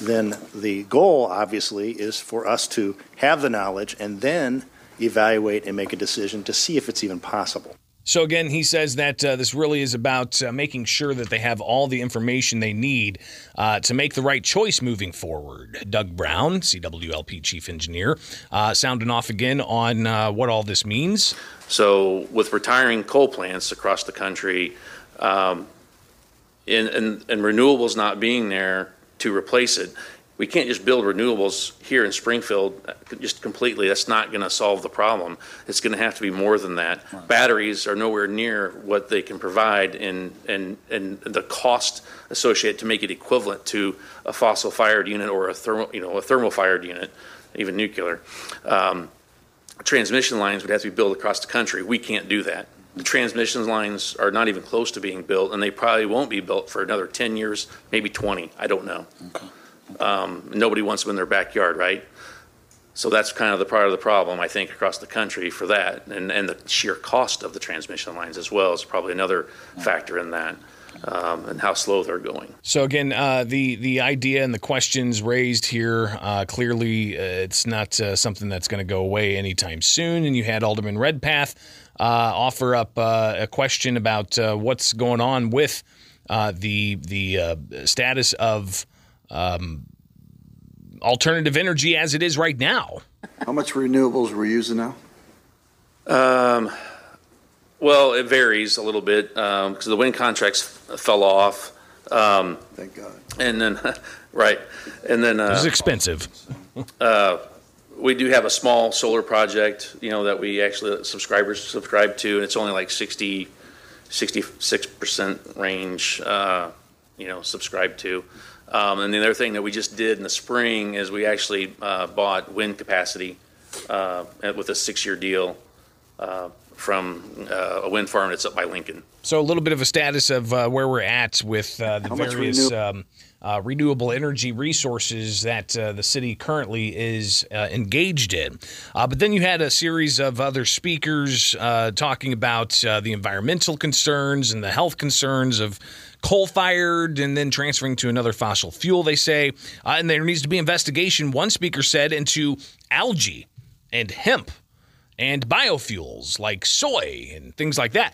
then 0.00 0.36
the 0.54 0.84
goal, 0.84 1.26
obviously, 1.26 1.92
is 1.92 2.18
for 2.18 2.46
us 2.46 2.66
to 2.68 2.96
have 3.16 3.42
the 3.42 3.50
knowledge 3.50 3.96
and 4.00 4.20
then 4.20 4.64
evaluate 5.00 5.66
and 5.66 5.76
make 5.76 5.92
a 5.92 5.96
decision 5.96 6.42
to 6.44 6.52
see 6.52 6.76
if 6.76 6.88
it's 6.88 7.04
even 7.04 7.20
possible. 7.20 7.76
So 8.06 8.22
again, 8.22 8.50
he 8.50 8.62
says 8.62 8.94
that 8.96 9.24
uh, 9.24 9.34
this 9.34 9.52
really 9.52 9.82
is 9.82 9.92
about 9.92 10.40
uh, 10.40 10.52
making 10.52 10.84
sure 10.84 11.12
that 11.12 11.28
they 11.28 11.40
have 11.40 11.60
all 11.60 11.88
the 11.88 12.00
information 12.00 12.60
they 12.60 12.72
need 12.72 13.18
uh, 13.58 13.80
to 13.80 13.94
make 13.94 14.14
the 14.14 14.22
right 14.22 14.44
choice 14.44 14.80
moving 14.80 15.10
forward. 15.10 15.84
Doug 15.90 16.14
Brown, 16.14 16.60
CWLP 16.60 17.42
chief 17.42 17.68
engineer, 17.68 18.16
uh, 18.52 18.74
sounding 18.74 19.10
off 19.10 19.28
again 19.28 19.60
on 19.60 20.06
uh, 20.06 20.30
what 20.30 20.48
all 20.48 20.62
this 20.62 20.86
means. 20.86 21.34
So 21.66 22.28
with 22.30 22.52
retiring 22.52 23.02
coal 23.02 23.26
plants 23.26 23.72
across 23.72 24.04
the 24.04 24.12
country, 24.12 24.76
um, 25.18 25.66
and, 26.68 26.88
and, 26.88 27.24
and 27.28 27.40
renewables 27.42 27.96
not 27.96 28.20
being 28.20 28.50
there 28.50 28.92
to 29.18 29.34
replace 29.34 29.78
it, 29.78 29.92
we 30.38 30.46
can't 30.46 30.68
just 30.68 30.84
build 30.84 31.04
renewables 31.04 31.80
here 31.82 32.04
in 32.04 32.12
Springfield 32.12 32.78
uh, 32.86 32.92
just 33.20 33.40
completely. 33.40 33.88
That's 33.88 34.06
not 34.06 34.30
going 34.30 34.42
to 34.42 34.50
solve 34.50 34.82
the 34.82 34.88
problem. 34.88 35.38
It's 35.66 35.80
going 35.80 35.96
to 35.96 36.02
have 36.02 36.14
to 36.16 36.22
be 36.22 36.30
more 36.30 36.58
than 36.58 36.74
that. 36.74 37.26
Batteries 37.26 37.86
are 37.86 37.96
nowhere 37.96 38.26
near 38.26 38.72
what 38.84 39.08
they 39.08 39.22
can 39.22 39.38
provide 39.38 39.94
and, 39.94 40.34
and, 40.46 40.76
and 40.90 41.20
the 41.20 41.42
cost 41.42 42.04
associated 42.28 42.78
to 42.80 42.86
make 42.86 43.02
it 43.02 43.10
equivalent 43.10 43.64
to 43.66 43.96
a 44.26 44.32
fossil 44.32 44.70
fired 44.70 45.08
unit 45.08 45.30
or 45.30 45.48
a 45.48 45.54
thermal, 45.54 45.88
you 45.92 46.00
know, 46.00 46.18
a 46.18 46.22
thermal 46.22 46.50
fired 46.50 46.84
unit, 46.84 47.10
even 47.54 47.74
nuclear. 47.76 48.20
Um, 48.64 49.08
transmission 49.84 50.38
lines 50.38 50.62
would 50.62 50.70
have 50.70 50.82
to 50.82 50.90
be 50.90 50.94
built 50.94 51.16
across 51.16 51.40
the 51.40 51.46
country. 51.46 51.82
We 51.82 51.98
can't 51.98 52.28
do 52.28 52.42
that. 52.42 52.68
The 52.94 53.02
transmission 53.02 53.66
lines 53.66 54.16
are 54.16 54.30
not 54.30 54.48
even 54.48 54.62
close 54.62 54.90
to 54.92 55.00
being 55.00 55.22
built, 55.22 55.52
and 55.52 55.62
they 55.62 55.70
probably 55.70 56.06
won't 56.06 56.30
be 56.30 56.40
built 56.40 56.70
for 56.70 56.82
another 56.82 57.06
10 57.06 57.36
years, 57.36 57.66
maybe 57.92 58.08
20. 58.08 58.50
I 58.58 58.66
don't 58.66 58.86
know. 58.86 59.06
Um, 60.00 60.50
nobody 60.54 60.82
wants 60.82 61.02
them 61.02 61.10
in 61.10 61.16
their 61.16 61.26
backyard, 61.26 61.76
right? 61.76 62.04
So 62.94 63.10
that's 63.10 63.30
kind 63.30 63.52
of 63.52 63.58
the 63.58 63.66
part 63.66 63.84
of 63.84 63.92
the 63.92 63.98
problem, 63.98 64.40
I 64.40 64.48
think, 64.48 64.70
across 64.70 64.96
the 64.96 65.06
country 65.06 65.50
for 65.50 65.66
that. 65.66 66.06
And, 66.06 66.32
and 66.32 66.48
the 66.48 66.58
sheer 66.66 66.94
cost 66.94 67.42
of 67.42 67.52
the 67.52 67.60
transmission 67.60 68.16
lines 68.16 68.38
as 68.38 68.50
well 68.50 68.72
is 68.72 68.84
probably 68.84 69.12
another 69.12 69.48
factor 69.78 70.18
in 70.18 70.30
that. 70.30 70.56
Um, 71.04 71.44
and 71.44 71.60
how 71.60 71.74
slow 71.74 72.02
they're 72.02 72.18
going. 72.18 72.54
So 72.62 72.82
again, 72.84 73.12
uh, 73.12 73.44
the 73.44 73.76
the 73.76 74.00
idea 74.00 74.42
and 74.42 74.54
the 74.54 74.58
questions 74.58 75.20
raised 75.20 75.66
here 75.66 76.16
uh, 76.22 76.46
clearly 76.48 77.18
uh, 77.18 77.20
it's 77.20 77.66
not 77.66 78.00
uh, 78.00 78.16
something 78.16 78.48
that's 78.48 78.66
going 78.66 78.78
to 78.78 78.90
go 78.90 79.00
away 79.02 79.36
anytime 79.36 79.82
soon. 79.82 80.24
And 80.24 80.34
you 80.34 80.42
had 80.42 80.62
Alderman 80.62 80.96
Redpath 80.96 81.54
uh, 82.00 82.02
offer 82.02 82.74
up 82.74 82.96
uh, 82.96 83.34
a 83.36 83.46
question 83.46 83.98
about 83.98 84.38
what's 84.38 84.94
going 84.94 85.20
on 85.20 85.50
with 85.50 85.82
the 86.28 86.94
the 86.94 87.58
status 87.84 88.32
of 88.32 88.86
um, 89.30 89.86
alternative 91.02 91.56
energy 91.56 91.96
as 91.96 92.14
it 92.14 92.22
is 92.22 92.36
right 92.38 92.58
now. 92.58 92.98
How 93.44 93.52
much 93.52 93.72
renewables 93.72 94.34
we're 94.34 94.46
using 94.46 94.76
now? 94.76 94.94
Um, 96.06 96.70
well, 97.80 98.14
it 98.14 98.26
varies 98.26 98.76
a 98.76 98.82
little 98.82 99.02
bit 99.02 99.28
because 99.34 99.84
the 99.84 99.96
wind 99.96 100.14
contracts 100.14 100.62
fell 100.62 101.22
off. 101.22 101.72
Um, 102.10 102.58
Thank 102.74 102.94
God. 102.94 103.12
and 103.38 103.60
then, 103.60 103.78
right, 104.32 104.60
and 105.08 105.22
then 105.22 105.38
This 105.38 105.60
is 105.60 105.64
uh, 105.66 105.68
expensive. 105.68 106.28
uh, 107.00 107.38
we 107.98 108.14
do 108.14 108.26
have 108.26 108.44
a 108.44 108.50
small 108.50 108.92
solar 108.92 109.22
project, 109.22 109.96
you 110.00 110.10
know, 110.10 110.24
that 110.24 110.38
we 110.38 110.62
actually 110.62 111.02
subscribers 111.04 111.62
subscribe 111.66 112.16
to, 112.18 112.36
and 112.36 112.44
it's 112.44 112.56
only 112.56 112.72
like 112.72 112.90
60, 112.90 113.48
66 114.08 114.86
percent 114.86 115.40
range, 115.56 116.20
uh, 116.24 116.70
you 117.16 117.26
know, 117.26 117.42
subscribed 117.42 117.98
to. 118.00 118.24
Um, 118.68 119.00
and 119.00 119.14
the 119.14 119.18
other 119.18 119.34
thing 119.34 119.52
that 119.52 119.62
we 119.62 119.70
just 119.70 119.96
did 119.96 120.18
in 120.18 120.22
the 120.22 120.30
spring 120.30 120.94
is 120.94 121.10
we 121.10 121.24
actually 121.24 121.72
uh, 121.80 122.06
bought 122.08 122.52
wind 122.52 122.78
capacity 122.78 123.36
uh, 123.88 124.24
with 124.56 124.68
a 124.68 124.74
six-year 124.74 125.16
deal 125.16 125.56
uh, 126.18 126.48
from 126.74 127.48
uh, 127.50 127.82
a 127.84 127.88
wind 127.88 128.10
farm 128.10 128.30
that's 128.30 128.44
up 128.44 128.54
by 128.54 128.64
Lincoln. 128.64 129.02
So 129.22 129.40
a 129.40 129.42
little 129.42 129.62
bit 129.62 129.72
of 129.72 129.80
a 129.80 129.84
status 129.84 130.30
of 130.30 130.52
uh, 130.52 130.68
where 130.68 130.86
we're 130.88 131.00
at 131.00 131.42
with 131.44 131.80
uh, 131.80 131.98
the 132.00 132.08
How 132.10 132.14
various 132.16 132.70
renew- 132.70 132.76
um, 132.76 133.04
uh, 133.42 133.60
renewable 133.62 134.12
energy 134.12 134.52
resources 134.52 135.42
that 135.42 135.76
uh, 135.76 135.92
the 135.92 136.02
city 136.02 136.34
currently 136.34 136.96
is 136.96 137.46
uh, 137.52 137.68
engaged 137.70 138.34
in. 138.34 138.58
Uh, 138.94 139.06
but 139.06 139.18
then 139.18 139.32
you 139.32 139.40
had 139.40 139.60
a 139.60 139.70
series 139.70 140.18
of 140.18 140.40
other 140.40 140.64
speakers 140.64 141.54
uh, 141.58 141.90
talking 141.92 142.32
about 142.32 142.84
uh, 142.84 143.00
the 143.00 143.12
environmental 143.12 143.76
concerns 143.76 144.52
and 144.52 144.62
the 144.64 144.70
health 144.70 144.96
concerns 144.96 145.60
of 145.60 145.78
coal 146.26 146.46
fired 146.48 147.20
and 147.20 147.36
then 147.36 147.50
transferring 147.50 147.94
to 147.94 148.08
another 148.08 148.32
fossil 148.32 148.72
fuel, 148.72 149.04
they 149.04 149.14
say. 149.14 149.50
Uh, 149.84 149.96
and 149.98 150.10
there 150.10 150.24
needs 150.24 150.42
to 150.42 150.48
be 150.48 150.58
investigation, 150.58 151.30
one 151.30 151.50
speaker 151.50 151.82
said, 151.82 152.12
into 152.12 152.56
algae 152.90 153.46
and 153.92 154.10
hemp 154.10 154.50
and 155.18 155.48
biofuels 155.48 156.40
like 156.40 156.66
soy 156.66 157.30
and 157.32 157.56
things 157.56 157.78
like 157.78 157.92
that. 157.92 158.12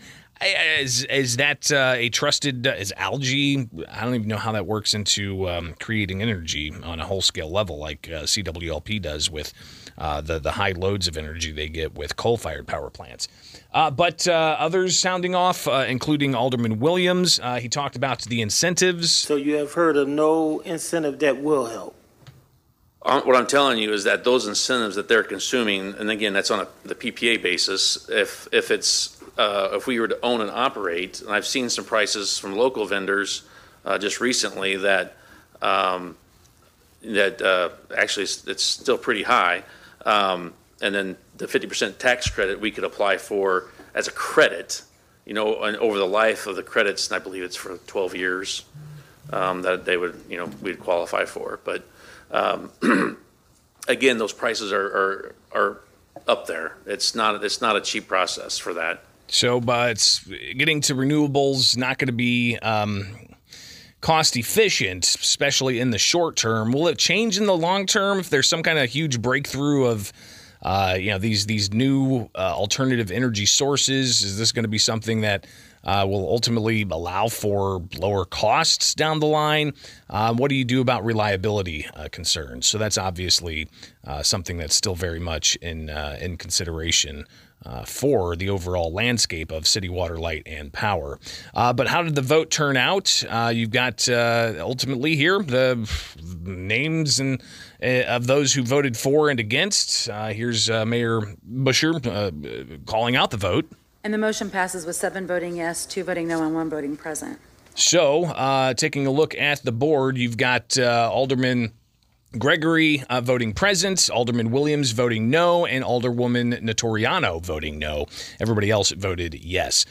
Is 0.79 1.05
is 1.05 1.37
that 1.37 1.71
uh, 1.71 1.95
a 1.97 2.09
trusted? 2.09 2.67
Uh, 2.67 2.71
is 2.71 2.93
algae? 2.97 3.69
I 3.89 4.05
don't 4.05 4.17
even 4.17 4.27
know 4.27 4.37
how 4.37 4.51
that 4.53 4.67
works 4.67 4.93
into 4.93 5.49
um, 5.49 5.75
creating 5.79 6.21
energy 6.21 6.73
on 6.83 6.99
a 6.99 7.07
whole 7.07 7.23
scale 7.23 7.49
level, 7.49 7.79
like 7.79 8.09
uh, 8.09 8.23
CWLP 8.23 9.01
does 9.01 9.31
with 9.31 9.53
uh, 9.97 10.21
the 10.21 10.41
the 10.41 10.51
high 10.51 10.73
loads 10.73 11.07
of 11.07 11.17
energy 11.17 11.53
they 11.53 11.69
get 11.69 11.95
with 11.95 12.17
coal 12.17 12.37
fired 12.37 12.67
power 12.67 12.91
plants. 12.91 13.29
Uh, 13.73 13.91
but 13.91 14.29
uh, 14.29 14.57
others 14.59 14.99
sounding 14.99 15.35
off, 15.35 15.67
uh, 15.67 15.87
including 15.89 16.35
Alderman 16.35 16.79
Williams. 16.79 17.41
Uh, 17.41 17.59
he 17.59 17.69
talked 17.69 17.97
about 17.97 18.23
the 18.23 18.43
incentives. 18.43 19.13
So 19.13 19.37
you 19.37 19.57
have 19.57 19.73
heard 19.73 19.97
of 19.97 20.09
no 20.09 20.61
incentive 20.61 21.19
that 21.21 21.41
will 21.41 21.67
help. 21.67 21.97
Uh, 23.05 23.21
What 23.23 23.35
I'm 23.35 23.47
telling 23.47 23.79
you 23.79 23.93
is 23.93 24.05
that 24.05 24.25
those 24.25 24.47
incentives 24.47 24.95
that 24.97 25.09
they're 25.09 25.25
consuming, 25.25 25.95
and 25.95 26.11
again, 26.11 26.35
that's 26.35 26.51
on 26.51 26.61
a, 26.61 26.69
the 26.85 26.95
PPA 26.95 27.43
basis. 27.43 28.09
If 28.09 28.47
if 28.53 28.71
it's 28.71 29.21
uh, 29.39 29.71
if 29.73 29.87
we 29.87 29.99
were 29.99 30.09
to 30.09 30.19
own 30.23 30.41
and 30.41 30.51
operate, 30.51 31.21
and 31.21 31.31
I've 31.31 31.47
seen 31.47 31.69
some 31.71 31.85
prices 31.85 32.39
from 32.39 32.55
local 32.57 32.85
vendors 32.87 33.43
uh, 33.85 33.99
just 33.99 34.21
recently 34.21 34.77
that 34.77 35.17
um, 35.63 36.17
that 37.03 37.43
uh, 37.43 37.71
actually 37.97 38.25
it's, 38.25 38.47
it's 38.47 38.63
still 38.63 38.99
pretty 38.99 39.23
high. 39.23 39.65
Um, 40.05 40.53
and 40.83 40.95
then 40.95 41.17
the 41.37 41.47
50% 41.47 41.99
tax 41.99 42.29
credit 42.29 42.61
we 42.61 42.71
could 42.71 42.85
apply 42.85 43.17
for 43.17 43.69
as 43.95 44.09
a 44.09 44.11
credit, 44.11 44.83
you 45.25 45.33
know, 45.33 45.63
and 45.63 45.77
over 45.77 45.97
the 45.97 46.07
life 46.07 46.47
of 46.47 46.57
the 46.57 46.63
credits, 46.63 47.09
and 47.09 47.17
I 47.17 47.21
believe 47.21 47.45
it's 47.45 47.57
for 47.57 47.79
12 47.79 48.17
years 48.17 48.65
um, 49.33 49.63
that 49.63 49.85
they 49.85 49.97
would, 49.97 50.21
you 50.29 50.37
know, 50.37 50.51
we'd 50.61 50.81
qualify 50.81 51.25
for. 51.25 51.61
But 51.65 51.87
um, 52.31 52.71
again, 53.89 54.19
those 54.19 54.33
prices 54.33 54.73
are, 54.73 54.85
are, 54.85 55.35
are 55.53 55.81
up 56.27 56.47
there. 56.47 56.77
It's 56.85 57.15
not, 57.15 57.43
it's 57.45 57.61
not 57.61 57.77
a 57.77 57.81
cheap 57.81 58.09
process 58.09 58.59
for 58.59 58.75
that. 58.75 59.05
So, 59.29 59.61
but 59.61 60.21
getting 60.59 60.83
to 60.83 60.95
renewables 60.95 61.77
not 61.77 61.99
going 61.99 62.09
to 62.09 62.13
be 62.13 62.59
um, 62.59 63.17
cost 64.03 64.37
efficient, 64.37 65.05
especially 65.05 65.81
in 65.81 65.91
the 65.91 65.99
short 65.99 66.37
term. 66.37 66.73
Will 66.73 66.89
it 66.89 66.99
change 66.99 67.39
in 67.39 67.47
the 67.47 67.57
long 67.57 67.87
term 67.87 68.19
if 68.19 68.29
there's 68.29 68.49
some 68.49 68.63
kind 68.63 68.79
of 68.79 68.91
huge 68.91 69.23
breakthrough 69.23 69.87
of, 69.87 70.13
uh, 70.63 70.97
you 70.99 71.11
know, 71.11 71.19
these 71.19 71.47
these 71.47 71.73
new 71.73 72.29
uh, 72.35 72.55
alternative 72.55 73.11
energy 73.11 73.47
sources? 73.47 74.23
Is 74.23 74.39
this 74.39 74.53
going 74.53 74.65
to 74.65 74.69
be 74.69 74.79
something 74.79 75.23
that 75.23 75.47
uh, 75.85 76.07
will 76.09 76.29
ultimately 76.29 76.83
allow 76.83 77.29
for 77.29 77.83
lower 77.99 78.25
costs 78.25 78.95
down 78.95 79.21
the 79.21 79.27
line? 79.27 79.73
Um, 80.11 80.37
what 80.37 80.49
do 80.49 80.55
you 80.55 80.65
do 80.65 80.81
about 80.81 81.05
reliability 81.05 81.87
uh, 81.95 82.09
concerns? 82.11 82.67
So 82.67 82.79
that's 82.79 82.99
obviously 82.99 83.69
uh, 84.07 84.23
something 84.23 84.57
that's 84.57 84.75
still 84.75 84.95
very 84.95 85.21
much 85.21 85.57
in 85.57 85.91
uh, 85.91 86.17
in 86.21 86.37
consideration 86.37 87.25
uh, 87.65 87.85
for 87.85 88.35
the 88.35 88.51
overall 88.51 88.93
landscape 88.93 89.53
of 89.53 89.67
city 89.67 89.89
water, 89.89 90.17
light, 90.19 90.43
and 90.47 90.73
power. 90.73 91.19
Uh, 91.55 91.73
but 91.73 91.87
how 91.87 92.03
did 92.03 92.15
the 92.15 92.23
vote 92.23 92.51
turn 92.51 92.77
out? 92.77 93.23
Uh, 93.29 93.53
you've 93.55 93.71
got 93.71 94.09
ultimately 94.09 95.17
here 95.17 95.41
the 95.43 95.89
names 96.45 97.21
and 97.21 97.43
of 97.83 98.27
those 98.27 98.55
who 98.55 98.63
voted 98.63 98.97
for 98.97 99.29
and 99.29 99.41
against. 99.41 100.09
Uh, 100.09 100.29
here's 100.29 100.71
uh, 100.71 100.85
Mayor 100.85 101.21
Buscher 101.51 101.95
uh, 102.07 102.79
calling 102.87 103.17
out 103.17 103.31
the 103.31 103.37
vote. 103.37 103.71
And 104.05 104.13
the 104.13 104.19
motion 104.19 104.51
passes 104.51 104.85
with 104.85 104.97
seven 104.97 105.27
voting 105.27 105.57
yes, 105.57 105.87
two 105.87 106.05
voting 106.05 106.29
no, 106.29 106.43
and 106.43 106.55
one 106.55 106.69
voting 106.69 106.97
present. 106.97 107.39
So, 107.75 108.25
uh, 108.27 108.75
taking 108.75 109.07
a 109.07 109.11
look 109.11 109.35
at 109.35 109.63
the 109.63 109.73
board, 109.73 110.19
you've 110.19 110.37
got 110.37 110.77
uh, 110.77 111.09
Alderman 111.11 111.73
Gregory 112.39 113.03
uh, 113.09 113.21
voting 113.21 113.53
present, 113.53 114.11
Alderman 114.13 114.51
Williams 114.51 114.91
voting 114.91 115.31
no, 115.31 115.67
and 115.67 115.85
Alderwoman 115.85 116.63
Notariano 116.63 117.43
voting 117.43 117.79
no. 117.79 118.07
Everybody 118.41 118.71
else 118.71 118.91
voted 118.91 119.35
yes. 119.35 119.87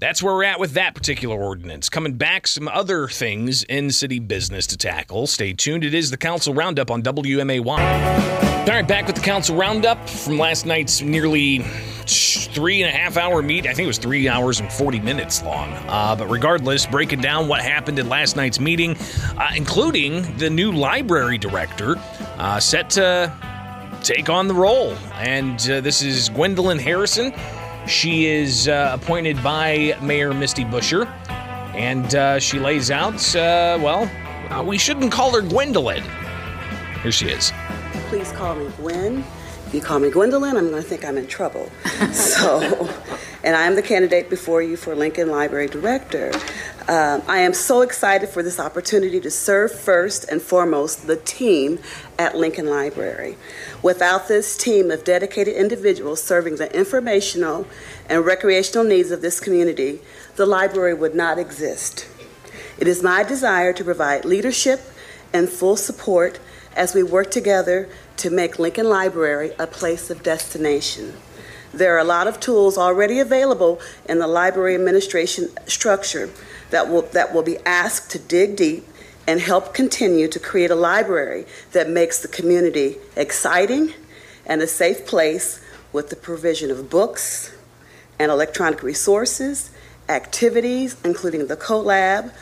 That's 0.00 0.22
where 0.22 0.32
we're 0.32 0.44
at 0.44 0.58
with 0.58 0.72
that 0.72 0.94
particular 0.94 1.36
ordinance. 1.36 1.90
Coming 1.90 2.14
back, 2.14 2.46
some 2.46 2.68
other 2.68 3.06
things 3.06 3.64
in 3.64 3.90
city 3.90 4.18
business 4.18 4.66
to 4.68 4.78
tackle. 4.78 5.26
Stay 5.26 5.52
tuned. 5.52 5.84
It 5.84 5.92
is 5.92 6.10
the 6.10 6.16
Council 6.16 6.54
Roundup 6.54 6.90
on 6.90 7.02
WMAY. 7.02 7.60
All 7.60 8.66
right, 8.66 8.88
back 8.88 9.06
with 9.06 9.16
the 9.16 9.20
Council 9.20 9.56
Roundup 9.56 10.08
from 10.08 10.38
last 10.38 10.64
night's 10.64 11.02
nearly 11.02 11.58
three 12.06 12.82
and 12.82 12.88
a 12.88 12.96
half 12.96 13.18
hour 13.18 13.42
meet. 13.42 13.66
I 13.66 13.74
think 13.74 13.84
it 13.84 13.88
was 13.88 13.98
three 13.98 14.26
hours 14.26 14.60
and 14.60 14.72
40 14.72 15.00
minutes 15.00 15.42
long. 15.42 15.68
Uh, 15.86 16.16
but 16.16 16.28
regardless, 16.28 16.86
breaking 16.86 17.20
down 17.20 17.46
what 17.46 17.60
happened 17.60 17.98
at 17.98 18.06
last 18.06 18.36
night's 18.36 18.58
meeting, 18.58 18.96
uh, 19.36 19.50
including 19.54 20.22
the 20.38 20.48
new 20.48 20.72
library 20.72 21.36
director 21.36 21.96
uh, 22.38 22.58
set 22.58 22.88
to 22.90 23.30
take 24.02 24.30
on 24.30 24.48
the 24.48 24.54
role. 24.54 24.94
And 25.16 25.60
uh, 25.70 25.82
this 25.82 26.00
is 26.00 26.30
Gwendolyn 26.30 26.78
Harrison. 26.78 27.34
She 27.90 28.26
is 28.26 28.68
uh, 28.68 28.92
appointed 28.94 29.42
by 29.42 29.98
Mayor 30.00 30.32
Misty 30.32 30.64
Buscher. 30.64 31.06
And 31.74 32.14
uh, 32.14 32.38
she 32.38 32.60
lays 32.60 32.88
out, 32.90 33.14
uh, 33.34 33.78
well, 33.82 34.08
uh, 34.48 34.62
we 34.62 34.78
shouldn't 34.78 35.10
call 35.10 35.32
her 35.32 35.40
Gwendolyn. 35.40 36.04
Here 37.02 37.10
she 37.10 37.26
is. 37.26 37.52
Please 38.08 38.30
call 38.32 38.54
me 38.54 38.70
Gwen. 38.76 39.24
If 39.66 39.74
you 39.74 39.80
call 39.80 39.98
me 39.98 40.08
Gwendolyn, 40.08 40.56
I'm 40.56 40.70
going 40.70 40.82
to 40.82 40.88
think 40.88 41.04
I'm 41.04 41.18
in 41.18 41.26
trouble. 41.26 41.68
so, 42.12 42.88
and 43.42 43.56
I 43.56 43.62
am 43.66 43.74
the 43.74 43.82
candidate 43.82 44.30
before 44.30 44.62
you 44.62 44.76
for 44.76 44.94
Lincoln 44.94 45.28
Library 45.28 45.66
Director. 45.66 46.30
Uh, 46.90 47.20
I 47.28 47.38
am 47.38 47.54
so 47.54 47.82
excited 47.82 48.30
for 48.30 48.42
this 48.42 48.58
opportunity 48.58 49.20
to 49.20 49.30
serve 49.30 49.70
first 49.70 50.24
and 50.28 50.42
foremost 50.42 51.06
the 51.06 51.14
team 51.14 51.78
at 52.18 52.36
Lincoln 52.36 52.66
Library. 52.66 53.36
Without 53.80 54.26
this 54.26 54.56
team 54.56 54.90
of 54.90 55.04
dedicated 55.04 55.54
individuals 55.54 56.20
serving 56.20 56.56
the 56.56 56.76
informational 56.76 57.64
and 58.08 58.26
recreational 58.26 58.82
needs 58.82 59.12
of 59.12 59.22
this 59.22 59.38
community, 59.38 60.00
the 60.34 60.46
library 60.46 60.94
would 60.94 61.14
not 61.14 61.38
exist. 61.38 62.08
It 62.76 62.88
is 62.88 63.04
my 63.04 63.22
desire 63.22 63.72
to 63.72 63.84
provide 63.84 64.24
leadership 64.24 64.80
and 65.32 65.48
full 65.48 65.76
support 65.76 66.40
as 66.74 66.92
we 66.92 67.04
work 67.04 67.30
together 67.30 67.88
to 68.16 68.30
make 68.30 68.58
Lincoln 68.58 68.88
Library 68.88 69.52
a 69.60 69.68
place 69.68 70.10
of 70.10 70.24
destination. 70.24 71.14
There 71.72 71.94
are 71.94 72.00
a 72.00 72.04
lot 72.04 72.26
of 72.26 72.40
tools 72.40 72.76
already 72.76 73.20
available 73.20 73.80
in 74.08 74.18
the 74.18 74.26
library 74.26 74.74
administration 74.74 75.50
structure 75.68 76.30
that 76.70 76.88
will, 76.88 77.02
that 77.02 77.34
will 77.34 77.42
be 77.42 77.58
asked 77.66 78.10
to 78.12 78.18
dig 78.18 78.56
deep 78.56 78.86
and 79.26 79.40
help 79.40 79.74
continue 79.74 80.28
to 80.28 80.38
create 80.38 80.70
a 80.70 80.74
library 80.74 81.46
that 81.72 81.88
makes 81.88 82.20
the 82.20 82.28
community 82.28 82.96
exciting 83.16 83.92
and 84.46 84.62
a 84.62 84.66
safe 84.66 85.06
place 85.06 85.62
with 85.92 86.10
the 86.10 86.16
provision 86.16 86.70
of 86.70 86.90
books 86.90 87.54
and 88.18 88.30
electronic 88.30 88.82
resources, 88.82 89.70
activities, 90.08 90.96
including 91.04 91.46
the 91.46 91.56
CoLab, 91.56 92.32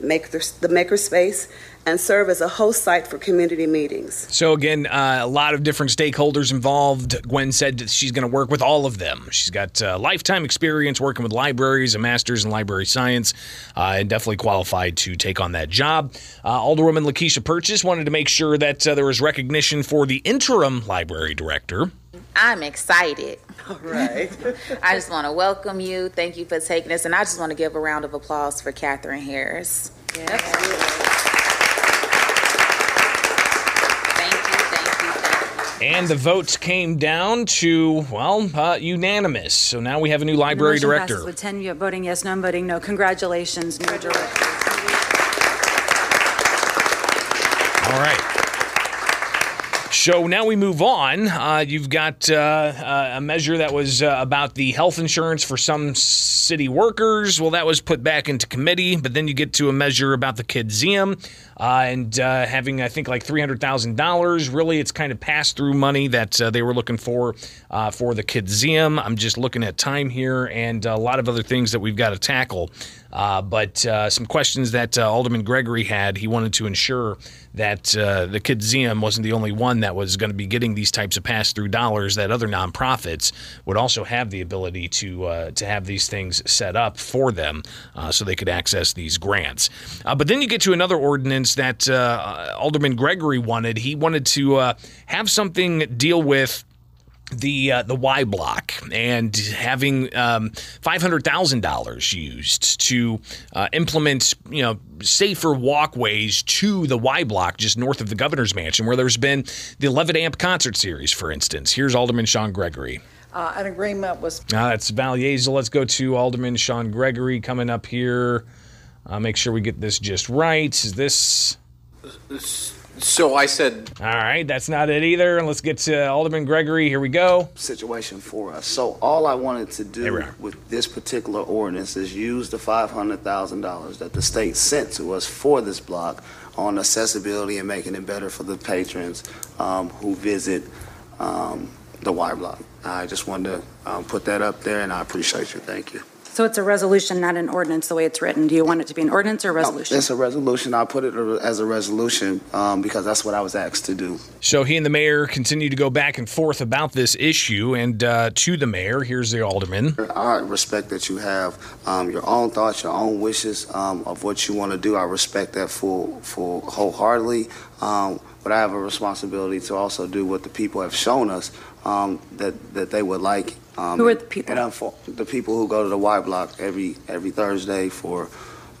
make 0.00 0.30
the, 0.30 0.38
the 0.60 0.68
makerspace, 0.68 1.50
and 1.86 2.00
serve 2.00 2.28
as 2.28 2.40
a 2.40 2.48
host 2.48 2.82
site 2.82 3.06
for 3.06 3.18
community 3.18 3.66
meetings. 3.66 4.26
So 4.34 4.52
again, 4.52 4.86
uh, 4.86 5.20
a 5.22 5.26
lot 5.26 5.54
of 5.54 5.62
different 5.62 5.92
stakeholders 5.92 6.50
involved. 6.50 7.26
Gwen 7.28 7.52
said 7.52 7.78
that 7.78 7.90
she's 7.90 8.12
going 8.12 8.28
to 8.28 8.32
work 8.32 8.50
with 8.50 8.62
all 8.62 8.86
of 8.86 8.98
them. 8.98 9.28
She's 9.30 9.50
got 9.50 9.80
uh, 9.82 9.98
lifetime 9.98 10.44
experience 10.44 11.00
working 11.00 11.22
with 11.22 11.32
libraries, 11.32 11.94
a 11.94 11.98
master's 11.98 12.44
in 12.44 12.50
library 12.50 12.86
science, 12.86 13.34
uh, 13.76 13.96
and 13.98 14.08
definitely 14.08 14.36
qualified 14.36 14.96
to 14.98 15.14
take 15.16 15.40
on 15.40 15.52
that 15.52 15.68
job. 15.68 16.14
Uh, 16.42 16.58
Alderwoman 16.58 17.04
Lakeisha 17.04 17.44
Purchase 17.44 17.84
wanted 17.84 18.04
to 18.04 18.10
make 18.10 18.28
sure 18.28 18.56
that 18.58 18.86
uh, 18.86 18.94
there 18.94 19.06
was 19.06 19.20
recognition 19.20 19.82
for 19.82 20.06
the 20.06 20.16
interim 20.18 20.86
library 20.86 21.34
director. 21.34 21.90
I'm 22.36 22.62
excited. 22.62 23.38
All 23.68 23.78
right. 23.82 24.30
I 24.82 24.94
just 24.94 25.10
want 25.10 25.26
to 25.26 25.32
welcome 25.32 25.80
you. 25.80 26.08
Thank 26.08 26.36
you 26.36 26.44
for 26.44 26.58
taking 26.60 26.88
this. 26.88 27.04
And 27.04 27.14
I 27.14 27.20
just 27.20 27.38
want 27.38 27.50
to 27.50 27.56
give 27.56 27.74
a 27.74 27.80
round 27.80 28.04
of 28.04 28.14
applause 28.14 28.60
for 28.60 28.72
Catherine 28.72 29.22
Harris. 29.22 29.92
And 35.84 36.08
the 36.08 36.14
votes 36.14 36.56
came 36.56 36.96
down 36.96 37.44
to, 37.44 38.06
well, 38.10 38.48
uh, 38.54 38.78
unanimous. 38.80 39.52
So 39.52 39.80
now 39.80 40.00
we 40.00 40.08
have 40.08 40.22
a 40.22 40.24
new 40.24 40.34
library 40.34 40.78
director. 40.78 41.22
With 41.22 41.36
10 41.36 41.76
voting 41.76 42.04
yes, 42.04 42.24
none 42.24 42.40
voting 42.40 42.66
no. 42.66 42.80
Congratulations, 42.80 43.78
new 43.78 43.86
director. 43.98 44.44
All 47.92 48.00
right. 48.00 48.33
So 50.04 50.26
now 50.26 50.44
we 50.44 50.54
move 50.54 50.82
on. 50.82 51.28
Uh, 51.28 51.64
you've 51.66 51.88
got 51.88 52.28
uh, 52.28 52.34
uh, 52.34 53.12
a 53.14 53.22
measure 53.22 53.56
that 53.56 53.72
was 53.72 54.02
uh, 54.02 54.16
about 54.18 54.54
the 54.54 54.72
health 54.72 54.98
insurance 54.98 55.42
for 55.42 55.56
some 55.56 55.94
city 55.94 56.68
workers. 56.68 57.40
Well, 57.40 57.52
that 57.52 57.64
was 57.64 57.80
put 57.80 58.02
back 58.02 58.28
into 58.28 58.46
committee, 58.46 58.96
but 58.96 59.14
then 59.14 59.28
you 59.28 59.32
get 59.32 59.54
to 59.54 59.70
a 59.70 59.72
measure 59.72 60.12
about 60.12 60.36
the 60.36 60.44
Kidzeum 60.44 61.26
uh, 61.58 61.64
and 61.86 62.20
uh, 62.20 62.44
having, 62.44 62.82
I 62.82 62.88
think, 62.88 63.08
like 63.08 63.24
$300,000. 63.24 64.54
Really, 64.54 64.78
it's 64.78 64.92
kind 64.92 65.10
of 65.10 65.18
pass 65.20 65.54
through 65.54 65.72
money 65.72 66.08
that 66.08 66.32
they 66.52 66.60
were 66.60 66.74
looking 66.74 66.98
for 66.98 67.32
for 67.92 68.12
the 68.12 68.22
Kidzeum. 68.22 69.02
I'm 69.02 69.16
just 69.16 69.38
looking 69.38 69.64
at 69.64 69.78
time 69.78 70.10
here 70.10 70.50
and 70.52 70.84
a 70.84 70.98
lot 70.98 71.18
of 71.18 71.30
other 71.30 71.42
things 71.42 71.72
that 71.72 71.80
we've 71.80 71.96
got 71.96 72.10
to 72.10 72.18
tackle. 72.18 72.70
Uh, 73.14 73.40
but 73.40 73.86
uh, 73.86 74.10
some 74.10 74.26
questions 74.26 74.72
that 74.72 74.98
uh, 74.98 75.10
Alderman 75.10 75.44
Gregory 75.44 75.84
had, 75.84 76.18
he 76.18 76.26
wanted 76.26 76.52
to 76.54 76.66
ensure 76.66 77.16
that 77.54 77.96
uh, 77.96 78.26
the 78.26 78.40
Kidzeum 78.40 79.00
wasn't 79.00 79.22
the 79.22 79.32
only 79.32 79.52
one 79.52 79.80
that 79.80 79.94
was 79.94 80.16
going 80.16 80.30
to 80.30 80.36
be 80.36 80.46
getting 80.46 80.74
these 80.74 80.90
types 80.90 81.16
of 81.16 81.22
pass-through 81.22 81.68
dollars. 81.68 82.16
That 82.16 82.32
other 82.32 82.48
nonprofits 82.48 83.32
would 83.64 83.76
also 83.76 84.02
have 84.02 84.30
the 84.30 84.40
ability 84.40 84.88
to 84.88 85.26
uh, 85.26 85.50
to 85.52 85.64
have 85.64 85.86
these 85.86 86.08
things 86.08 86.42
set 86.50 86.74
up 86.74 86.98
for 86.98 87.30
them, 87.30 87.62
uh, 87.94 88.10
so 88.10 88.24
they 88.24 88.34
could 88.34 88.48
access 88.48 88.92
these 88.92 89.16
grants. 89.16 89.70
But 90.04 90.26
then 90.26 90.42
you 90.42 90.48
get 90.48 90.62
to 90.62 90.72
another 90.72 90.96
ordinance 90.96 91.54
that 91.54 91.88
Alderman 91.88 92.96
Gregory 92.96 93.38
wanted. 93.38 93.78
He 93.78 93.94
wanted 93.94 94.26
to 94.26 94.74
have 95.06 95.30
something 95.30 95.80
deal 95.96 96.22
with 96.22 96.64
the 97.40 97.72
uh, 97.72 97.82
the 97.82 97.94
Y 97.94 98.24
block 98.24 98.72
and 98.92 99.36
having 99.36 100.14
um, 100.16 100.50
five 100.80 101.02
hundred 101.02 101.24
thousand 101.24 101.60
dollars 101.60 102.12
used 102.12 102.80
to 102.88 103.20
uh, 103.52 103.68
implement 103.72 104.34
you 104.50 104.62
know 104.62 104.78
safer 105.02 105.52
walkways 105.52 106.42
to 106.44 106.86
the 106.86 106.98
Y 106.98 107.24
block 107.24 107.56
just 107.56 107.76
north 107.78 108.00
of 108.00 108.08
the 108.08 108.14
governor's 108.14 108.54
mansion, 108.54 108.86
where 108.86 108.96
there's 108.96 109.16
been 109.16 109.44
the 109.78 109.88
Levitt 109.88 110.16
AMP 110.16 110.38
concert 110.38 110.76
series, 110.76 111.12
for 111.12 111.30
instance. 111.30 111.72
Here's 111.72 111.94
Alderman 111.94 112.26
Sean 112.26 112.52
Gregory. 112.52 113.00
Uh, 113.32 113.52
an 113.56 113.66
agreement 113.66 114.20
was 114.20 114.40
Uh, 114.40 114.68
that's 114.68 114.90
Val 114.90 115.16
Yazel. 115.16 115.54
Let's 115.54 115.68
go 115.68 115.84
to 115.84 116.14
Alderman 116.16 116.56
Sean 116.56 116.90
Gregory 116.92 117.40
coming 117.40 117.68
up 117.68 117.84
here. 117.86 118.44
Uh, 119.06 119.18
make 119.18 119.36
sure 119.36 119.52
we 119.52 119.60
get 119.60 119.80
this 119.80 119.98
just 119.98 120.28
right. 120.28 120.72
Is 120.72 120.94
this? 120.94 121.56
So 122.98 123.34
I 123.34 123.46
said, 123.46 123.90
All 124.00 124.06
right, 124.06 124.46
that's 124.46 124.68
not 124.68 124.88
it 124.88 125.02
either. 125.02 125.38
And 125.38 125.46
let's 125.46 125.60
get 125.60 125.78
to 125.78 126.06
Alderman 126.08 126.44
Gregory. 126.44 126.88
Here 126.88 127.00
we 127.00 127.08
go. 127.08 127.48
situation 127.54 128.18
for 128.20 128.52
us. 128.52 128.66
So 128.66 128.98
all 129.02 129.26
I 129.26 129.34
wanted 129.34 129.70
to 129.72 129.84
do 129.84 130.24
with 130.38 130.68
this 130.68 130.86
particular 130.86 131.40
ordinance 131.42 131.96
is 131.96 132.14
use 132.14 132.50
the 132.50 132.58
five 132.58 132.90
hundred 132.90 133.22
thousand 133.22 133.60
dollars 133.62 133.98
that 133.98 134.12
the 134.12 134.22
state 134.22 134.56
sent 134.56 134.92
to 134.92 135.12
us 135.12 135.26
for 135.26 135.60
this 135.60 135.80
block 135.80 136.22
on 136.56 136.78
accessibility 136.78 137.58
and 137.58 137.66
making 137.66 137.94
it 137.94 138.06
better 138.06 138.30
for 138.30 138.44
the 138.44 138.56
patrons 138.56 139.24
um, 139.58 139.88
who 139.90 140.14
visit 140.14 140.62
um, 141.18 141.68
the 142.02 142.12
Y 142.12 142.34
block. 142.34 142.60
I 142.84 143.06
just 143.06 143.26
wanted 143.26 143.62
to 143.84 143.90
um, 143.90 144.04
put 144.04 144.24
that 144.26 144.40
up 144.40 144.60
there, 144.60 144.82
and 144.82 144.92
I 144.92 145.00
appreciate 145.00 145.52
you. 145.54 145.60
Thank 145.60 145.94
you. 145.94 146.02
So 146.34 146.44
it's 146.44 146.58
a 146.58 146.64
resolution, 146.64 147.20
not 147.20 147.36
an 147.36 147.48
ordinance, 147.48 147.86
the 147.86 147.94
way 147.94 148.06
it's 148.06 148.20
written. 148.20 148.48
Do 148.48 148.56
you 148.56 148.64
want 148.64 148.80
it 148.80 148.88
to 148.88 148.94
be 148.94 149.02
an 149.02 149.08
ordinance 149.08 149.44
or 149.44 149.50
a 149.50 149.52
resolution? 149.52 149.96
It's 149.96 150.10
a 150.10 150.16
resolution. 150.16 150.74
I 150.74 150.84
put 150.84 151.04
it 151.04 151.14
as 151.14 151.60
a 151.60 151.64
resolution 151.64 152.40
um, 152.52 152.82
because 152.82 153.04
that's 153.04 153.24
what 153.24 153.34
I 153.34 153.40
was 153.40 153.54
asked 153.54 153.84
to 153.84 153.94
do. 153.94 154.18
So 154.40 154.64
he 154.64 154.76
and 154.76 154.84
the 154.84 154.90
mayor 154.90 155.28
continue 155.28 155.68
to 155.68 155.76
go 155.76 155.90
back 155.90 156.18
and 156.18 156.28
forth 156.28 156.60
about 156.60 156.90
this 156.90 157.16
issue. 157.20 157.76
And 157.76 158.02
uh, 158.02 158.30
to 158.34 158.56
the 158.56 158.66
mayor, 158.66 159.02
here's 159.02 159.30
the 159.30 159.42
alderman. 159.42 159.94
I 160.16 160.38
respect 160.38 160.88
that 160.88 161.08
you 161.08 161.18
have 161.18 161.56
um, 161.86 162.10
your 162.10 162.28
own 162.28 162.50
thoughts, 162.50 162.82
your 162.82 162.92
own 162.92 163.20
wishes 163.20 163.72
um, 163.72 164.02
of 164.04 164.24
what 164.24 164.48
you 164.48 164.56
want 164.56 164.72
to 164.72 164.78
do. 164.78 164.96
I 164.96 165.04
respect 165.04 165.52
that 165.52 165.70
full, 165.70 166.20
full 166.22 166.62
wholeheartedly. 166.62 167.46
Um, 167.80 168.18
but 168.42 168.50
I 168.50 168.58
have 168.58 168.72
a 168.72 168.78
responsibility 168.78 169.60
to 169.60 169.76
also 169.76 170.08
do 170.08 170.26
what 170.26 170.42
the 170.42 170.48
people 170.48 170.80
have 170.82 170.96
shown 170.96 171.30
us 171.30 171.52
um, 171.84 172.20
that 172.32 172.74
that 172.74 172.90
they 172.90 173.04
would 173.04 173.20
like. 173.20 173.54
Um, 173.76 173.98
Who 173.98 174.08
are 174.08 174.14
the 174.14 174.24
people? 174.24 174.52
And 174.52 174.60
I'm 174.60 174.70
for, 174.70 174.94
the 175.06 175.24
people 175.24 175.56
who 175.56 175.68
go 175.68 175.82
to 175.82 175.88
the 175.88 175.98
Y 175.98 176.20
Block 176.20 176.54
every 176.58 176.96
every 177.08 177.30
Thursday 177.30 177.88
for, 177.88 178.28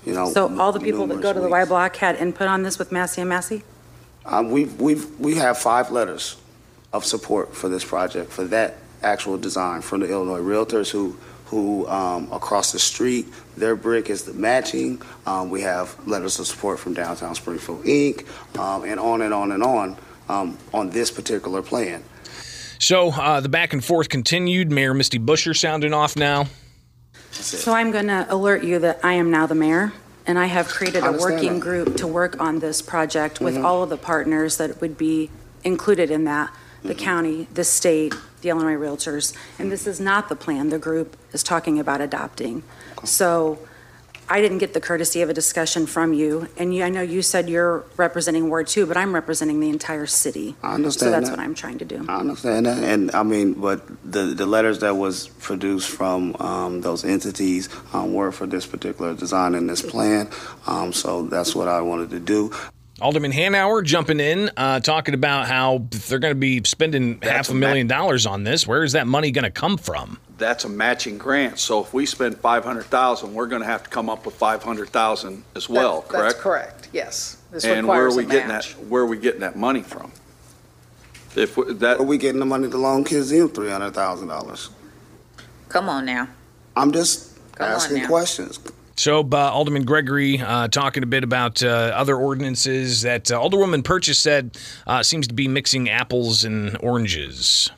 you 0.04 0.14
know. 0.14 0.30
So 0.30 0.56
all 0.58 0.72
the 0.72 0.80
people 0.80 1.06
that 1.06 1.16
numerous 1.16 1.22
go 1.22 1.32
to 1.32 1.40
the 1.40 1.46
weeks. 1.46 1.52
Y 1.52 1.64
Block 1.64 1.96
had 1.96 2.16
input 2.16 2.48
on 2.48 2.62
this 2.62 2.78
with 2.78 2.92
Massie 2.92 3.20
and 3.20 3.28
Massie? 3.28 3.62
Um, 4.24 4.50
we 4.50 4.64
we 4.64 4.94
we 5.18 5.34
have 5.36 5.58
five 5.58 5.90
letters 5.90 6.36
of 6.92 7.04
support 7.04 7.54
for 7.54 7.68
this 7.68 7.84
project 7.84 8.30
for 8.30 8.44
that 8.44 8.76
actual 9.02 9.36
design 9.36 9.82
from 9.82 10.00
the 10.00 10.08
Illinois 10.10 10.40
Realtors 10.40 10.90
who 10.90 11.16
who 11.46 11.86
um, 11.88 12.32
across 12.32 12.72
the 12.72 12.78
street 12.78 13.26
their 13.56 13.76
brick 13.76 14.10
is 14.10 14.24
the 14.24 14.32
matching. 14.32 15.02
Um, 15.26 15.50
we 15.50 15.60
have 15.62 15.94
letters 16.06 16.38
of 16.38 16.46
support 16.46 16.78
from 16.78 16.94
Downtown 16.94 17.34
Springfield 17.34 17.84
Inc. 17.84 18.26
Um, 18.58 18.84
and 18.84 18.98
on 18.98 19.22
and 19.22 19.34
on 19.34 19.52
and 19.52 19.62
on 19.62 19.96
um, 20.28 20.58
on 20.72 20.90
this 20.90 21.10
particular 21.10 21.62
plan. 21.62 22.02
So 22.78 23.10
uh, 23.10 23.40
the 23.40 23.48
back 23.48 23.72
and 23.72 23.84
forth 23.84 24.08
continued. 24.08 24.70
Mayor 24.70 24.94
Misty 24.94 25.18
Buscher 25.18 25.56
sounding 25.56 25.92
off 25.94 26.16
now. 26.16 26.46
So 27.30 27.72
I'm 27.72 27.90
going 27.90 28.06
to 28.08 28.26
alert 28.28 28.64
you 28.64 28.78
that 28.80 29.00
I 29.04 29.14
am 29.14 29.30
now 29.30 29.46
the 29.46 29.54
mayor, 29.54 29.92
and 30.26 30.38
I 30.38 30.46
have 30.46 30.68
created 30.68 31.04
a 31.04 31.12
working 31.12 31.58
group 31.60 31.96
to 31.96 32.06
work 32.06 32.40
on 32.40 32.60
this 32.60 32.80
project 32.82 33.40
with 33.40 33.56
Mhm. 33.56 33.64
all 33.64 33.82
of 33.82 33.90
the 33.90 33.96
partners 33.96 34.56
that 34.58 34.80
would 34.80 34.96
be 34.96 35.30
included 35.64 36.10
in 36.10 36.24
that, 36.24 36.50
the 36.82 36.94
Mm-hmm. 36.94 37.04
county, 37.04 37.48
the 37.52 37.64
state, 37.64 38.14
the 38.42 38.50
Illinois 38.50 38.74
Realtors. 38.76 39.32
And 39.58 39.72
this 39.72 39.86
is 39.86 39.98
not 40.00 40.28
the 40.28 40.36
plan 40.36 40.68
the 40.68 40.78
group 40.78 41.16
is 41.32 41.42
talking 41.42 41.78
about 41.80 42.00
adopting. 42.00 42.62
So 43.04 43.58
I 44.34 44.40
didn't 44.40 44.58
get 44.58 44.74
the 44.74 44.80
courtesy 44.80 45.22
of 45.22 45.30
a 45.30 45.32
discussion 45.32 45.86
from 45.86 46.12
you, 46.12 46.48
and 46.56 46.74
you, 46.74 46.82
I 46.82 46.88
know 46.88 47.02
you 47.02 47.22
said 47.22 47.48
you're 47.48 47.84
representing 47.96 48.48
Ward 48.48 48.66
Two, 48.66 48.84
but 48.84 48.96
I'm 48.96 49.14
representing 49.14 49.60
the 49.60 49.68
entire 49.68 50.06
city. 50.06 50.56
I 50.60 50.74
understand 50.74 50.98
So 50.98 51.10
that's 51.12 51.28
that. 51.28 51.38
what 51.38 51.44
I'm 51.44 51.54
trying 51.54 51.78
to 51.78 51.84
do. 51.84 52.04
I 52.08 52.18
understand 52.18 52.66
that, 52.66 52.82
and 52.82 53.12
I 53.12 53.22
mean, 53.22 53.52
but 53.54 53.86
the 54.02 54.34
the 54.34 54.44
letters 54.44 54.80
that 54.80 54.96
was 54.96 55.28
produced 55.28 55.88
from 55.88 56.34
um, 56.40 56.80
those 56.80 57.04
entities 57.04 57.68
um, 57.92 58.12
were 58.12 58.32
for 58.32 58.46
this 58.48 58.66
particular 58.66 59.14
design 59.14 59.54
and 59.54 59.70
this 59.70 59.82
plan. 59.82 60.28
Um, 60.66 60.92
so 60.92 61.26
that's 61.26 61.54
what 61.54 61.68
I 61.68 61.80
wanted 61.82 62.10
to 62.10 62.18
do. 62.18 62.50
Alderman 63.00 63.30
Hanauer 63.30 63.84
jumping 63.84 64.18
in, 64.18 64.50
uh, 64.56 64.80
talking 64.80 65.14
about 65.14 65.46
how 65.46 65.86
they're 65.90 66.18
going 66.18 66.34
to 66.34 66.38
be 66.38 66.60
spending 66.64 67.20
half 67.22 67.50
a 67.50 67.54
million 67.54 67.86
dollars 67.86 68.26
on 68.26 68.42
this. 68.42 68.66
Where 68.66 68.82
is 68.82 68.92
that 68.92 69.06
money 69.06 69.30
going 69.30 69.44
to 69.44 69.50
come 69.52 69.76
from? 69.76 70.18
That's 70.38 70.64
a 70.64 70.68
matching 70.68 71.16
grant. 71.18 71.58
So 71.58 71.80
if 71.80 71.94
we 71.94 72.06
spend 72.06 72.38
500,000, 72.38 73.34
we're 73.34 73.46
going 73.46 73.62
to 73.62 73.66
have 73.68 73.84
to 73.84 73.90
come 73.90 74.08
up 74.10 74.26
with 74.26 74.34
500,000 74.34 75.44
as 75.54 75.68
well, 75.68 76.00
That- 76.02 76.08
correct? 76.08 76.24
That's 76.34 76.42
correct, 76.42 76.88
yes. 76.92 77.36
This 77.52 77.64
And 77.64 77.86
where 77.86 78.02
are 78.02 78.08
requires 78.08 78.14
a 78.14 78.16
we 78.18 78.24
getting 78.24 78.48
that, 78.48 78.54
match. 78.54 78.72
where 78.88 79.02
are 79.02 79.06
we 79.06 79.16
getting 79.16 79.40
that 79.40 79.56
money 79.56 79.82
from? 79.82 80.10
If 81.36 81.56
we- 81.56 81.72
that, 81.74 81.98
Are 82.00 82.02
we 82.04 82.18
getting 82.18 82.38
the 82.40 82.46
money 82.46 82.68
to 82.70 82.76
loan 82.76 83.04
kids 83.04 83.32
in 83.32 83.48
three 83.48 83.70
hundred 83.70 83.92
thousand 83.94 84.28
dollars? 84.28 84.70
Come 85.68 85.88
on 85.88 86.04
now. 86.04 86.28
I'm 86.76 86.92
just 86.92 87.30
Come 87.56 87.66
on 87.68 87.72
asking 87.74 88.02
now. 88.02 88.08
questions. 88.08 88.58
So 88.96 89.20
uh, 89.32 89.36
Alderman 89.36 89.84
Gregory 89.84 90.38
uh, 90.40 90.68
talking 90.68 91.02
a 91.02 91.06
bit 91.06 91.24
about 91.24 91.60
uh, 91.64 91.66
other 91.96 92.14
ordinances 92.16 93.02
that 93.02 93.30
uh, 93.32 93.38
Alderwoman 93.40 93.82
Purchase 93.82 94.20
said 94.20 94.56
uh, 94.86 95.02
seems 95.02 95.26
to 95.26 95.34
be 95.34 95.48
mixing 95.48 95.88
apples 95.90 96.44
and 96.44 96.76
oranges. 96.80 97.70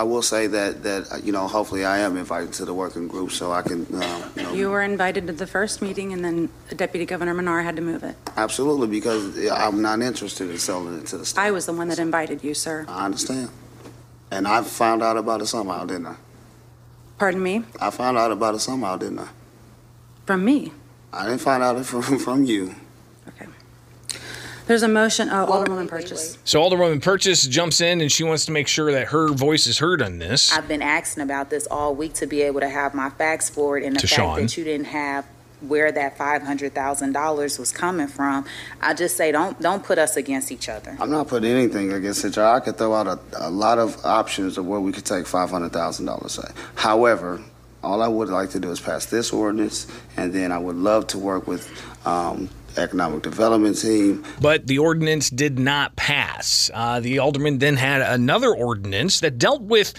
I 0.00 0.02
will 0.02 0.22
say 0.22 0.46
that, 0.46 0.82
that, 0.84 1.12
uh, 1.12 1.16
you 1.22 1.30
know, 1.30 1.46
hopefully 1.46 1.84
I 1.84 1.98
am 1.98 2.16
invited 2.16 2.54
to 2.54 2.64
the 2.64 2.72
working 2.72 3.06
group 3.06 3.32
so 3.32 3.52
I 3.52 3.60
can, 3.60 3.86
uh, 3.94 4.28
you 4.34 4.42
know. 4.42 4.52
You 4.54 4.70
were 4.70 4.80
invited 4.80 5.26
to 5.26 5.34
the 5.34 5.46
first 5.46 5.82
meeting, 5.82 6.14
and 6.14 6.24
then 6.24 6.48
Deputy 6.74 7.04
Governor 7.04 7.34
Manar 7.34 7.60
had 7.60 7.76
to 7.76 7.82
move 7.82 8.02
it. 8.02 8.16
Absolutely, 8.34 8.86
because 8.86 9.36
I'm 9.50 9.82
not 9.82 10.00
interested 10.00 10.48
in 10.48 10.56
selling 10.56 11.00
it 11.00 11.06
to 11.08 11.18
the 11.18 11.26
state. 11.26 11.38
I 11.38 11.50
was 11.50 11.66
the 11.66 11.74
one 11.74 11.88
that 11.88 11.98
invited 11.98 12.42
you, 12.42 12.54
sir. 12.54 12.86
I 12.88 13.04
understand. 13.04 13.50
And 14.30 14.48
I 14.48 14.62
found 14.62 15.02
out 15.02 15.18
about 15.18 15.42
it 15.42 15.48
somehow, 15.48 15.84
didn't 15.84 16.06
I? 16.06 16.16
Pardon 17.18 17.42
me? 17.42 17.64
I 17.78 17.90
found 17.90 18.16
out 18.16 18.32
about 18.32 18.54
it 18.54 18.60
somehow, 18.60 18.96
didn't 18.96 19.18
I? 19.18 19.28
From 20.24 20.42
me. 20.46 20.72
I 21.12 21.26
didn't 21.26 21.42
find 21.42 21.62
out 21.62 21.76
it 21.76 21.84
from, 21.84 22.18
from 22.26 22.44
you. 22.44 22.74
There's 24.70 24.84
a 24.84 24.88
motion, 24.88 25.30
oh, 25.30 25.46
Alderwoman 25.46 25.88
Purchase. 25.88 26.38
So 26.44 26.60
Alderwoman 26.60 27.02
Purchase 27.02 27.44
jumps 27.44 27.80
in 27.80 28.00
and 28.00 28.12
she 28.12 28.22
wants 28.22 28.44
to 28.44 28.52
make 28.52 28.68
sure 28.68 28.92
that 28.92 29.08
her 29.08 29.32
voice 29.32 29.66
is 29.66 29.78
heard 29.78 30.00
on 30.00 30.20
this. 30.20 30.52
I've 30.52 30.68
been 30.68 30.80
asking 30.80 31.24
about 31.24 31.50
this 31.50 31.66
all 31.66 31.92
week 31.92 32.14
to 32.14 32.26
be 32.28 32.42
able 32.42 32.60
to 32.60 32.68
have 32.68 32.94
my 32.94 33.10
facts 33.10 33.50
forward 33.50 33.82
and 33.82 33.96
the 33.96 34.00
To 34.02 34.06
fact 34.06 34.16
Sean. 34.16 34.40
that 34.42 34.56
you 34.56 34.62
didn't 34.62 34.86
have 34.86 35.26
where 35.60 35.90
that 35.90 36.16
five 36.16 36.42
hundred 36.44 36.72
thousand 36.72 37.14
dollars 37.14 37.58
was 37.58 37.72
coming 37.72 38.06
from. 38.06 38.46
I 38.80 38.94
just 38.94 39.16
say, 39.16 39.32
don't, 39.32 39.60
don't 39.60 39.82
put 39.82 39.98
us 39.98 40.16
against 40.16 40.52
each 40.52 40.68
other. 40.68 40.96
I'm 41.00 41.10
not 41.10 41.26
putting 41.26 41.50
anything 41.50 41.92
against 41.92 42.24
it. 42.24 42.38
I 42.38 42.60
could 42.60 42.78
throw 42.78 42.94
out 42.94 43.08
a, 43.08 43.18
a 43.38 43.50
lot 43.50 43.80
of 43.80 44.04
options 44.04 44.56
of 44.56 44.68
where 44.68 44.78
we 44.78 44.92
could 44.92 45.04
take 45.04 45.26
five 45.26 45.50
hundred 45.50 45.72
thousand 45.72 46.06
dollars. 46.06 46.38
However, 46.76 47.42
all 47.82 48.02
I 48.02 48.08
would 48.08 48.28
like 48.28 48.50
to 48.50 48.60
do 48.60 48.70
is 48.70 48.78
pass 48.78 49.06
this 49.06 49.32
ordinance, 49.32 49.88
and 50.16 50.32
then 50.32 50.52
I 50.52 50.58
would 50.58 50.76
love 50.76 51.08
to 51.08 51.18
work 51.18 51.48
with 51.48 51.68
um, 52.06 52.48
economic 52.76 53.22
development 53.22 53.78
team. 53.78 54.24
But 54.40 54.66
the 54.66 54.78
ordinance 54.78 55.30
did 55.30 55.58
not 55.58 55.96
pass. 55.96 56.70
Uh, 56.72 57.00
the 57.00 57.18
alderman 57.18 57.58
then 57.58 57.76
had 57.76 58.02
another 58.02 58.54
ordinance 58.54 59.20
that 59.20 59.38
dealt 59.38 59.62
with 59.62 59.94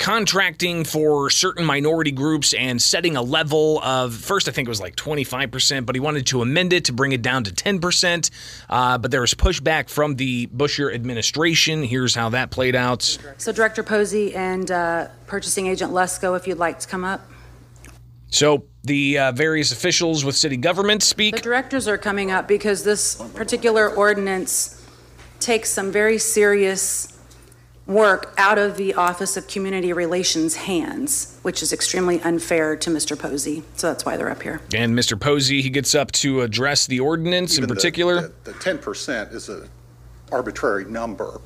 contracting 0.00 0.82
for 0.82 1.28
certain 1.28 1.64
minority 1.64 2.10
groups 2.10 2.54
and 2.54 2.80
setting 2.80 3.16
a 3.16 3.22
level 3.22 3.78
of 3.82 4.14
first 4.14 4.48
I 4.48 4.50
think 4.50 4.66
it 4.66 4.70
was 4.70 4.80
like 4.80 4.96
25%, 4.96 5.84
but 5.84 5.94
he 5.94 6.00
wanted 6.00 6.26
to 6.28 6.40
amend 6.40 6.72
it 6.72 6.86
to 6.86 6.92
bring 6.94 7.12
it 7.12 7.20
down 7.20 7.44
to 7.44 7.50
10%. 7.52 8.30
Uh, 8.70 8.96
but 8.96 9.10
there 9.10 9.20
was 9.20 9.34
pushback 9.34 9.90
from 9.90 10.16
the 10.16 10.46
Buscher 10.46 10.92
administration. 10.92 11.82
Here's 11.82 12.14
how 12.14 12.30
that 12.30 12.50
played 12.50 12.74
out. 12.74 13.18
So 13.36 13.52
Director 13.52 13.82
Posey 13.82 14.34
and 14.34 14.70
uh, 14.70 15.08
Purchasing 15.26 15.66
Agent 15.66 15.92
Lesko, 15.92 16.34
if 16.34 16.48
you'd 16.48 16.58
like 16.58 16.80
to 16.80 16.88
come 16.88 17.04
up. 17.04 17.20
So 18.30 18.64
the 18.84 19.18
uh, 19.18 19.32
various 19.32 19.72
officials 19.72 20.24
with 20.24 20.36
city 20.36 20.56
government 20.56 21.02
speak. 21.02 21.36
The 21.36 21.42
directors 21.42 21.88
are 21.88 21.98
coming 21.98 22.30
up 22.30 22.48
because 22.48 22.84
this 22.84 23.16
particular 23.34 23.88
ordinance 23.88 24.76
takes 25.40 25.70
some 25.70 25.90
very 25.90 26.18
serious 26.18 27.16
work 27.86 28.32
out 28.38 28.56
of 28.56 28.76
the 28.76 28.94
Office 28.94 29.36
of 29.36 29.48
Community 29.48 29.92
Relations 29.92 30.54
hands, 30.54 31.38
which 31.42 31.60
is 31.60 31.72
extremely 31.72 32.20
unfair 32.20 32.76
to 32.76 32.88
Mr. 32.90 33.18
Posey. 33.18 33.64
So 33.74 33.88
that's 33.88 34.04
why 34.04 34.16
they're 34.16 34.30
up 34.30 34.42
here. 34.42 34.60
And 34.72 34.96
Mr. 34.96 35.18
Posey, 35.18 35.60
he 35.60 35.70
gets 35.70 35.94
up 35.94 36.12
to 36.12 36.42
address 36.42 36.86
the 36.86 37.00
ordinance 37.00 37.56
in 37.56 37.64
Even 37.64 37.68
the- 37.68 37.74
particular. 37.74 38.32
The 38.44 38.52
ten 38.54 38.78
percent 38.78 39.32
is 39.32 39.48
an 39.48 39.68
arbitrary 40.30 40.84
number. 40.84 41.40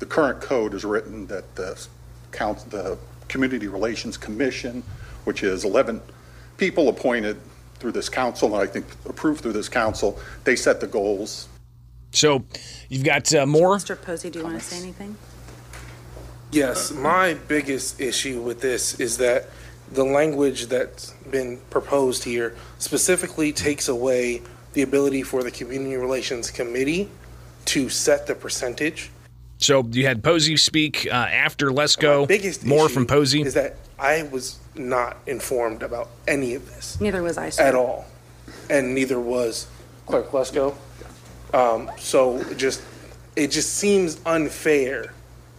The 0.00 0.06
current 0.06 0.40
code 0.40 0.74
is 0.74 0.84
written 0.84 1.26
that 1.28 1.54
the 1.54 1.86
count, 2.32 2.68
the 2.70 2.98
Community 3.28 3.68
Relations 3.68 4.16
Commission, 4.16 4.82
which 5.24 5.44
is 5.44 5.64
eleven 5.64 6.00
people 6.56 6.88
appointed 6.88 7.38
through 7.76 7.92
this 7.92 8.08
council, 8.08 8.54
and 8.54 8.62
I 8.62 8.70
think 8.70 8.86
approved 9.06 9.42
through 9.42 9.52
this 9.52 9.68
council, 9.68 10.18
they 10.44 10.56
set 10.56 10.80
the 10.80 10.86
goals. 10.86 11.48
So 12.12 12.44
you've 12.88 13.04
got 13.04 13.32
uh, 13.34 13.44
more. 13.46 13.76
Mr. 13.76 14.00
Posey, 14.00 14.30
do 14.30 14.38
you 14.38 14.44
want 14.44 14.58
to 14.58 14.64
say 14.64 14.78
anything? 14.78 15.16
Yes, 16.52 16.92
my 16.92 17.34
biggest 17.34 18.00
issue 18.00 18.40
with 18.40 18.60
this 18.60 19.00
is 19.00 19.18
that 19.18 19.50
the 19.90 20.04
language 20.04 20.66
that's 20.66 21.10
been 21.30 21.58
proposed 21.70 22.24
here 22.24 22.56
specifically 22.78 23.52
takes 23.52 23.88
away 23.88 24.42
the 24.72 24.82
ability 24.82 25.22
for 25.22 25.42
the 25.42 25.50
Community 25.50 25.96
Relations 25.96 26.50
Committee 26.50 27.10
to 27.66 27.88
set 27.88 28.26
the 28.26 28.34
percentage. 28.34 29.10
So 29.58 29.84
you 29.90 30.06
had 30.06 30.22
Posey 30.22 30.56
speak 30.56 31.06
uh, 31.06 31.14
after 31.14 31.70
Lesko. 31.70 32.28
Biggest 32.28 32.64
More 32.64 32.86
issue 32.86 32.94
from 32.94 33.06
Posey. 33.06 33.42
is 33.42 33.54
that 33.54 33.76
I 33.98 34.22
was 34.24 34.58
not 34.74 35.16
informed 35.26 35.82
about 35.82 36.08
any 36.26 36.54
of 36.54 36.66
this 36.66 37.00
Neither 37.00 37.22
was 37.22 37.38
I, 37.38 37.50
sir. 37.50 37.62
at 37.62 37.74
all, 37.74 38.06
and 38.68 38.94
neither 38.94 39.20
was 39.20 39.66
Clerk 40.06 40.30
Lesko. 40.30 40.74
Um, 41.52 41.90
so 41.98 42.38
it 42.38 42.56
just 42.56 42.82
it 43.36 43.48
just 43.50 43.74
seems 43.74 44.20
unfair 44.26 45.12